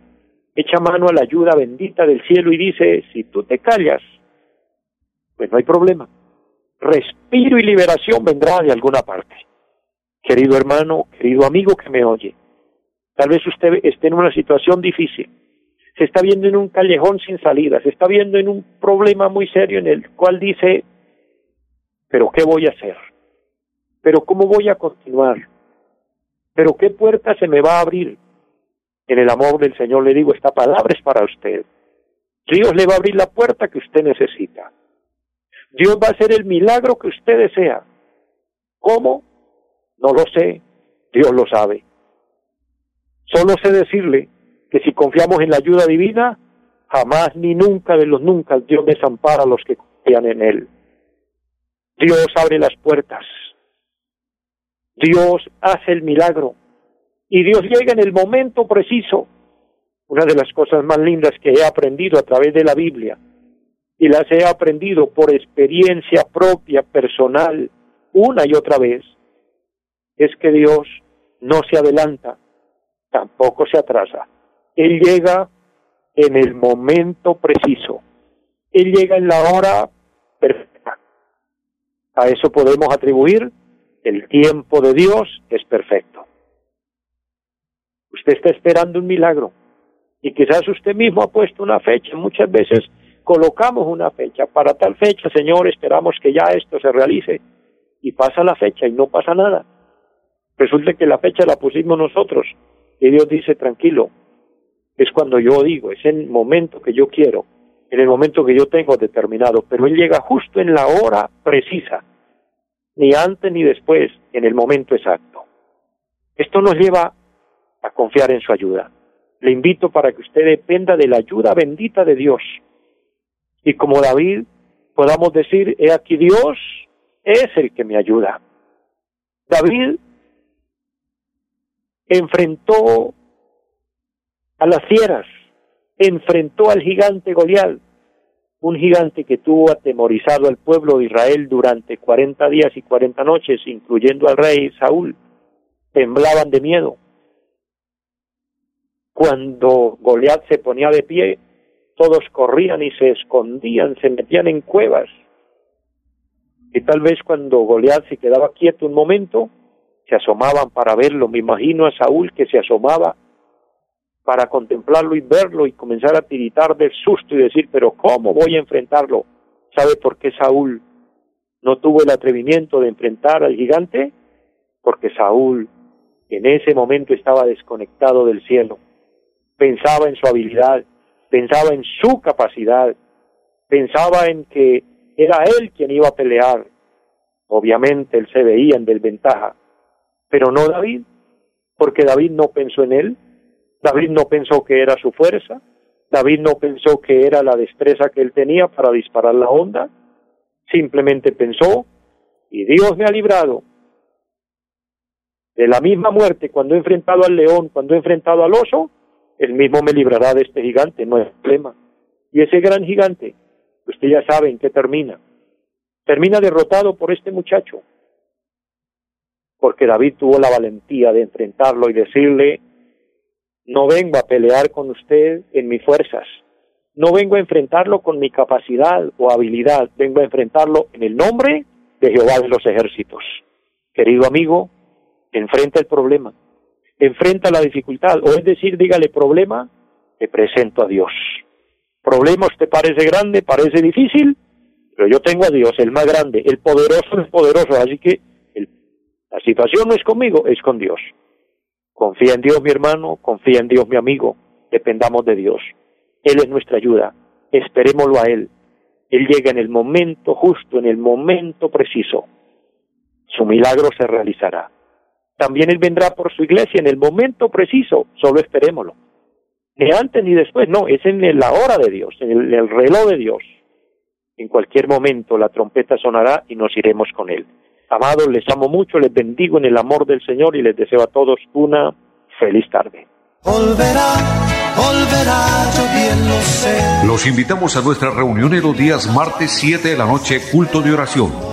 echa 0.56 0.80
mano 0.80 1.08
a 1.08 1.14
la 1.14 1.22
ayuda 1.22 1.56
bendita 1.56 2.06
del 2.06 2.22
cielo 2.28 2.52
y 2.52 2.58
dice, 2.58 3.04
si 3.12 3.24
tú 3.24 3.44
te 3.44 3.58
callas, 3.60 4.02
pues 5.36 5.52
no 5.52 5.58
hay 5.58 5.64
problema. 5.64 6.08
Respiro 6.80 7.58
y 7.58 7.62
liberación 7.62 8.24
vendrá 8.24 8.60
de 8.60 8.72
alguna 8.72 9.02
parte. 9.02 9.36
Querido 10.22 10.56
hermano, 10.56 11.08
querido 11.18 11.46
amigo 11.46 11.76
que 11.76 11.90
me 11.90 12.06
oye, 12.06 12.36
tal 13.16 13.30
vez 13.30 13.46
usted 13.46 13.80
esté 13.84 14.08
en 14.08 14.14
una 14.16 14.32
situación 14.32 14.82
difícil, 14.82 15.30
se 15.98 16.06
está 16.06 16.22
viendo 16.22 16.48
en 16.48 16.56
un 16.56 16.70
callejón 16.70 17.20
sin 17.20 17.40
salida, 17.40 17.82
se 17.82 17.90
está 17.90 18.08
viendo 18.08 18.38
en 18.38 18.48
un 18.48 18.64
problema 18.80 19.30
muy 19.30 19.48
serio 19.48 19.80
en 19.80 19.88
el 19.88 20.10
cual 20.12 20.40
dice, 20.40 20.84
pero 22.10 22.32
¿qué 22.32 22.44
voy 22.44 22.66
a 22.66 22.72
hacer? 22.72 22.98
¿Pero 24.02 24.22
cómo 24.22 24.48
voy 24.48 24.70
a 24.70 24.76
continuar? 24.76 25.38
¿Pero 26.54 26.76
qué 26.76 26.90
puerta 26.90 27.36
se 27.36 27.48
me 27.48 27.62
va 27.62 27.78
a 27.78 27.82
abrir? 27.82 28.18
En 29.08 29.20
el 29.20 29.30
amor 29.30 29.60
del 29.60 29.76
Señor 29.78 30.04
le 30.04 30.14
digo, 30.14 30.34
esta 30.34 30.52
palabra 30.52 30.94
es 30.96 31.02
para 31.02 31.26
usted. 31.26 31.66
Dios 32.48 32.74
le 32.76 32.86
va 32.86 32.94
a 32.94 32.98
abrir 32.98 33.16
la 33.16 33.28
puerta 33.28 33.68
que 33.68 33.80
usted 33.80 34.04
necesita. 34.04 34.72
Dios 35.72 35.98
va 36.02 36.08
a 36.08 36.12
hacer 36.12 36.32
el 36.32 36.46
milagro 36.46 36.98
que 36.98 37.08
usted 37.08 37.38
desea. 37.38 37.84
¿Cómo? 38.80 39.24
No 39.98 40.14
lo 40.14 40.24
sé. 40.34 40.62
Dios 41.12 41.32
lo 41.32 41.46
sabe. 41.48 41.84
Solo 43.26 43.56
sé 43.62 43.72
decirle 43.72 44.30
que 44.70 44.80
si 44.80 44.94
confiamos 44.94 45.40
en 45.42 45.50
la 45.50 45.58
ayuda 45.58 45.86
divina, 45.86 46.40
jamás 46.88 47.36
ni 47.36 47.56
nunca 47.56 47.96
de 47.96 48.06
los 48.06 48.22
nunca 48.22 48.60
Dios 48.60 48.86
desampara 48.86 49.44
a 49.44 49.48
los 49.48 49.62
que 49.66 49.76
confían 49.76 50.26
en 50.26 50.42
Él. 50.42 50.68
Dios 51.98 52.28
abre 52.36 52.60
las 52.60 52.76
puertas. 52.82 53.26
Dios 54.96 55.50
hace 55.62 55.92
el 55.92 56.04
milagro. 56.04 56.56
Y 57.30 57.44
Dios 57.44 57.64
llega 57.64 57.94
en 57.94 58.00
el 58.00 58.12
momento 58.12 58.68
preciso. 58.68 59.28
Una 60.08 60.26
de 60.26 60.36
las 60.36 60.52
cosas 60.54 60.84
más 60.84 61.00
lindas 61.00 61.32
que 61.42 61.52
he 61.52 61.66
aprendido 61.66 62.20
a 62.20 62.24
través 62.24 62.54
de 62.54 62.64
la 62.64 62.76
Biblia, 62.76 63.18
y 63.98 64.10
las 64.10 64.26
he 64.32 64.46
aprendido 64.46 65.10
por 65.12 65.34
experiencia 65.34 66.24
propia, 66.32 66.84
personal, 66.84 67.72
una 68.12 68.44
y 68.46 68.54
otra 68.54 68.78
vez, 68.78 69.02
es 70.18 70.36
que 70.42 70.52
Dios 70.52 70.88
no 71.42 71.62
se 71.72 71.78
adelanta, 71.78 72.38
tampoco 73.14 73.66
se 73.68 73.78
atrasa. 73.78 74.28
Él 74.76 75.00
llega 75.00 75.48
en 76.16 76.36
el 76.36 76.56
momento 76.56 77.36
preciso. 77.36 78.02
Él 78.72 78.92
llega 78.92 79.18
en 79.18 79.28
la 79.28 79.40
hora 79.54 79.90
perfecta. 80.40 80.98
A 82.16 82.28
eso 82.28 82.52
podemos 82.52 82.88
atribuir 82.92 83.52
el 84.04 84.28
tiempo 84.28 84.82
de 84.82 84.94
Dios 84.94 85.44
es 85.50 85.64
perfecto. 85.66 86.26
Usted 88.12 88.34
está 88.34 88.50
esperando 88.50 89.00
un 89.00 89.08
milagro 89.08 89.52
y 90.22 90.34
quizás 90.34 90.68
usted 90.68 90.96
mismo 90.96 91.22
ha 91.22 91.32
puesto 91.32 91.62
una 91.64 91.80
fecha. 91.80 92.16
Muchas 92.16 92.50
veces 92.52 92.80
colocamos 93.24 93.86
una 93.88 94.10
fecha. 94.12 94.48
Para 94.48 94.74
tal 94.74 94.96
fecha, 94.96 95.30
Señor, 95.30 95.68
esperamos 95.68 96.16
que 96.22 96.34
ya 96.34 96.46
esto 96.56 96.80
se 96.80 96.92
realice. 96.92 97.42
Y 98.02 98.12
pasa 98.12 98.44
la 98.44 98.56
fecha 98.56 98.88
y 98.88 98.92
no 98.92 99.08
pasa 99.08 99.34
nada. 99.34 99.66
Resulta 100.58 100.94
que 100.94 101.06
la 101.06 101.20
fecha 101.20 101.46
la 101.46 101.56
pusimos 101.56 101.98
nosotros. 101.98 102.46
Y 103.04 103.12
Dios 103.12 103.28
dice, 103.28 103.56
tranquilo, 103.56 104.12
es 104.96 105.12
cuando 105.12 105.38
yo 105.38 105.62
digo, 105.62 105.92
es 105.92 106.00
el 106.06 106.30
momento 106.30 106.82
que 106.82 106.94
yo 106.94 107.10
quiero, 107.10 107.46
en 107.92 108.00
el 108.00 108.08
momento 108.08 108.46
que 108.46 108.58
yo 108.58 108.68
tengo 108.68 108.96
determinado, 108.96 109.66
pero 109.68 109.88
Él 109.88 109.94
llega 109.94 110.22
justo 110.22 110.62
en 110.62 110.74
la 110.74 110.88
hora 110.88 111.30
precisa, 111.44 112.02
ni 112.96 113.14
antes 113.14 113.52
ni 113.52 113.62
después, 113.62 114.10
en 114.32 114.46
el 114.46 114.54
momento 114.54 114.96
exacto. 114.96 115.44
Esto 116.38 116.62
nos 116.62 116.76
lleva 116.76 117.14
a 117.82 117.90
confiar 117.90 118.32
en 118.32 118.40
su 118.40 118.54
ayuda. 118.54 118.90
Le 119.42 119.52
invito 119.52 119.90
para 119.90 120.14
que 120.14 120.22
usted 120.22 120.46
dependa 120.46 120.96
de 120.96 121.10
la 121.10 121.18
ayuda 121.18 121.54
bendita 121.54 122.06
de 122.06 122.16
Dios. 122.16 122.42
Y 123.66 123.74
como 123.74 124.00
David, 124.00 124.46
podamos 124.96 125.34
decir, 125.34 125.76
he 125.78 125.92
aquí 125.92 126.16
Dios 126.16 126.58
es 127.26 127.50
el 127.58 127.74
que 127.74 127.84
me 127.84 127.98
ayuda. 127.98 128.40
David 129.50 130.00
enfrentó 132.08 133.14
a 134.60 134.68
las 134.68 134.84
fieras, 134.88 135.26
enfrentó 135.98 136.70
al 136.70 136.82
gigante 136.82 137.34
Goliat, 137.34 137.80
un 138.60 138.78
gigante 138.78 139.26
que 139.26 139.38
tuvo 139.38 139.72
atemorizado 139.72 140.48
al 140.48 140.58
pueblo 140.58 140.98
de 140.98 141.06
Israel 141.06 141.50
durante 141.50 141.98
cuarenta 141.98 142.48
días 142.50 142.72
y 142.76 142.82
cuarenta 142.82 143.24
noches, 143.24 143.60
incluyendo 143.66 144.28
al 144.30 144.38
rey 144.38 144.72
Saúl. 144.80 145.16
Temblaban 145.92 146.50
de 146.50 146.62
miedo. 146.62 146.98
Cuando 149.14 149.98
Goliat 150.02 150.48
se 150.48 150.58
ponía 150.60 150.90
de 150.90 151.04
pie, 151.04 151.40
todos 151.96 152.22
corrían 152.32 152.82
y 152.82 152.92
se 152.92 153.12
escondían, 153.12 153.96
se 154.02 154.10
metían 154.10 154.48
en 154.48 154.62
cuevas. 154.62 155.10
Y 156.74 156.82
tal 156.82 157.02
vez 157.02 157.22
cuando 157.24 157.60
Goliat 157.60 158.08
se 158.08 158.18
quedaba 158.18 158.54
quieto 158.54 158.88
un 158.88 158.94
momento, 158.94 159.50
se 160.08 160.16
asomaban 160.16 160.70
para 160.70 160.96
verlo. 160.96 161.28
Me 161.28 161.40
imagino 161.40 161.86
a 161.86 161.92
Saúl 161.92 162.32
que 162.34 162.46
se 162.46 162.60
asomaba 162.60 163.16
para 164.24 164.48
contemplarlo 164.48 165.16
y 165.16 165.22
verlo 165.22 165.68
y 165.68 165.74
comenzar 165.74 166.16
a 166.16 166.22
tiritar 166.22 166.76
del 166.78 166.92
susto 167.04 167.36
y 167.36 167.44
decir, 167.44 167.68
pero 167.72 167.92
¿cómo 167.92 168.34
voy 168.34 168.56
a 168.56 168.60
enfrentarlo? 168.60 169.26
¿Sabe 169.76 169.96
por 169.98 170.18
qué 170.18 170.32
Saúl 170.32 170.82
no 171.62 171.78
tuvo 171.78 172.04
el 172.04 172.10
atrevimiento 172.10 172.80
de 172.80 172.90
enfrentar 172.90 173.44
al 173.44 173.56
gigante? 173.56 174.12
Porque 174.82 175.10
Saúl 175.16 175.68
en 176.30 176.46
ese 176.46 176.74
momento 176.74 177.14
estaba 177.14 177.44
desconectado 177.44 178.26
del 178.26 178.44
cielo, 178.48 178.80
pensaba 179.58 180.08
en 180.08 180.16
su 180.16 180.28
habilidad, 180.28 180.84
pensaba 181.30 181.74
en 181.74 181.84
su 181.84 182.22
capacidad, 182.22 182.96
pensaba 183.68 184.26
en 184.26 184.46
que 184.46 184.84
era 185.16 185.44
él 185.44 185.72
quien 185.72 185.92
iba 185.92 186.08
a 186.08 186.16
pelear. 186.16 186.66
Obviamente 187.48 188.18
él 188.18 188.28
se 188.34 188.42
veía 188.42 188.76
en 188.78 188.86
desventaja, 188.86 189.56
pero 190.34 190.52
no 190.52 190.68
David, 190.68 191.04
porque 191.78 192.06
David 192.06 192.32
no 192.32 192.48
pensó 192.48 192.82
en 192.82 192.92
él, 192.92 193.18
David 193.84 194.10
no 194.10 194.24
pensó 194.28 194.64
que 194.64 194.82
era 194.82 194.96
su 195.00 195.12
fuerza, 195.12 195.62
David 196.10 196.40
no 196.40 196.58
pensó 196.58 197.00
que 197.00 197.28
era 197.28 197.44
la 197.44 197.56
destreza 197.56 198.10
que 198.10 198.22
él 198.22 198.34
tenía 198.34 198.68
para 198.68 198.92
disparar 198.92 199.36
la 199.36 199.48
onda, 199.48 199.92
simplemente 200.72 201.34
pensó, 201.34 201.86
y 202.50 202.66
Dios 202.66 202.98
me 202.98 203.06
ha 203.06 203.12
librado 203.12 203.62
de 205.56 205.68
la 205.68 205.80
misma 205.82 206.10
muerte 206.10 206.50
cuando 206.50 206.74
he 206.74 206.80
enfrentado 206.80 207.26
al 207.28 207.36
león, 207.36 207.70
cuando 207.70 207.94
he 207.94 207.98
enfrentado 207.98 208.44
al 208.44 208.54
oso, 208.54 208.90
él 209.38 209.54
mismo 209.54 209.82
me 209.84 209.94
librará 209.94 210.34
de 210.34 210.42
este 210.42 210.64
gigante, 210.64 211.06
no 211.06 211.18
hay 211.18 211.26
problema. 211.44 211.76
Y 212.32 212.42
ese 212.42 212.60
gran 212.60 212.84
gigante, 212.86 213.36
usted 213.86 214.08
ya 214.08 214.26
sabe 214.26 214.50
en 214.50 214.58
qué 214.58 214.72
termina. 214.72 215.20
Termina 216.06 216.40
derrotado 216.40 216.96
por 216.96 217.14
este 217.14 217.32
muchacho, 217.32 217.84
porque 219.64 219.86
David 219.86 220.16
tuvo 220.20 220.40
la 220.40 220.50
valentía 220.50 221.14
de 221.14 221.22
enfrentarlo 221.22 221.90
y 221.90 221.94
decirle, 221.94 222.60
no 223.66 223.88
vengo 223.88 224.18
a 224.18 224.28
pelear 224.28 224.72
con 224.72 224.90
usted 224.90 225.44
en 225.54 225.70
mis 225.70 225.82
fuerzas. 225.86 226.28
No 226.96 227.14
vengo 227.14 227.38
a 227.38 227.40
enfrentarlo 227.40 228.02
con 228.02 228.20
mi 228.20 228.30
capacidad 228.30 229.10
o 229.18 229.32
habilidad. 229.32 229.90
Vengo 229.96 230.20
a 230.20 230.26
enfrentarlo 230.26 230.88
en 230.92 231.04
el 231.04 231.16
nombre 231.16 231.64
de 232.02 232.12
Jehová 232.12 232.42
de 232.42 232.50
los 232.50 232.66
ejércitos. 232.66 233.24
Querido 233.94 234.28
amigo, 234.28 234.70
enfrenta 235.32 235.80
el 235.80 235.86
problema. 235.86 236.34
Enfrenta 237.00 237.50
la 237.50 237.62
dificultad. 237.62 238.20
O 238.22 238.32
es 238.38 238.44
decir, 238.44 238.78
dígale 238.78 239.08
problema, 239.08 239.70
te 240.20 240.28
presento 240.28 240.84
a 240.84 240.90
Dios. 240.90 241.14
Problema 242.02 242.48
te 242.60 242.68
parece 242.68 243.06
grande, 243.06 243.44
parece 243.44 243.82
difícil, 243.82 244.36
pero 244.94 245.08
yo 245.08 245.22
tengo 245.22 245.46
a 245.46 245.52
Dios, 245.52 245.72
el 245.78 245.92
más 245.92 246.06
grande, 246.06 246.44
el 246.46 246.58
poderoso 246.58 247.18
es 247.18 247.30
poderoso. 247.30 247.82
Así 247.82 247.98
que 247.98 248.33
la 249.34 249.40
situación 249.40 249.88
no 249.90 249.96
es 249.96 250.04
conmigo, 250.04 250.46
es 250.46 250.62
con 250.62 250.78
Dios. 250.78 251.00
Confía 251.92 252.36
en 252.36 252.42
Dios, 252.42 252.62
mi 252.62 252.70
hermano, 252.70 253.16
confía 253.16 253.62
en 253.62 253.68
Dios, 253.68 253.88
mi 253.88 253.96
amigo, 253.96 254.36
dependamos 254.70 255.26
de 255.26 255.36
Dios. 255.36 255.60
Él 256.22 256.38
es 256.38 256.48
nuestra 256.48 256.78
ayuda, 256.78 257.16
esperémoslo 257.52 258.20
a 258.20 258.26
Él. 258.32 258.50
Él 259.10 259.28
llega 259.28 259.50
en 259.50 259.58
el 259.58 259.70
momento 259.70 260.36
justo, 260.36 260.78
en 260.78 260.86
el 260.86 260.98
momento 260.98 261.72
preciso. 261.72 262.26
Su 263.26 263.44
milagro 263.46 263.90
se 263.98 264.06
realizará. 264.06 264.70
También 265.36 265.72
Él 265.72 265.80
vendrá 265.80 266.12
por 266.12 266.32
su 266.36 266.44
iglesia 266.44 266.80
en 266.80 266.88
el 266.88 266.98
momento 266.98 267.50
preciso, 267.50 268.06
solo 268.22 268.40
esperémoslo. 268.40 268.94
Ni 269.78 269.90
antes 269.92 270.24
ni 270.24 270.36
después, 270.36 270.70
no, 270.70 270.88
es 270.88 271.04
en 271.08 271.22
la 271.40 271.52
hora 271.52 271.80
de 271.84 271.90
Dios, 271.90 272.16
en 272.20 272.30
el, 272.30 272.54
el 272.54 272.70
reloj 272.70 273.10
de 273.10 273.18
Dios. 273.18 273.42
En 274.38 274.48
cualquier 274.48 274.88
momento 274.88 275.40
la 275.40 275.50
trompeta 275.50 275.98
sonará 275.98 276.44
y 276.48 276.56
nos 276.56 276.78
iremos 276.78 277.10
con 277.16 277.32
Él. 277.32 277.48
Amados, 277.94 278.28
les 278.28 278.44
amo 278.52 278.68
mucho, 278.70 278.98
les 278.98 279.14
bendigo 279.14 279.60
en 279.60 279.66
el 279.66 279.78
amor 279.78 280.08
del 280.08 280.20
Señor 280.26 280.56
y 280.56 280.64
les 280.64 280.76
deseo 280.76 281.04
a 281.04 281.08
todos 281.08 281.40
una 281.54 281.94
feliz 282.40 282.66
tarde. 282.72 283.08
Los 287.06 287.28
invitamos 287.28 287.78
a 287.78 287.82
nuestra 287.82 288.10
reunión 288.10 288.54
en 288.54 288.64
los 288.64 288.76
días 288.76 289.14
martes 289.14 289.52
7 289.52 289.90
de 289.90 289.98
la 289.98 290.06
noche, 290.06 290.40
culto 290.52 290.82
de 290.82 290.94
oración 290.94 291.53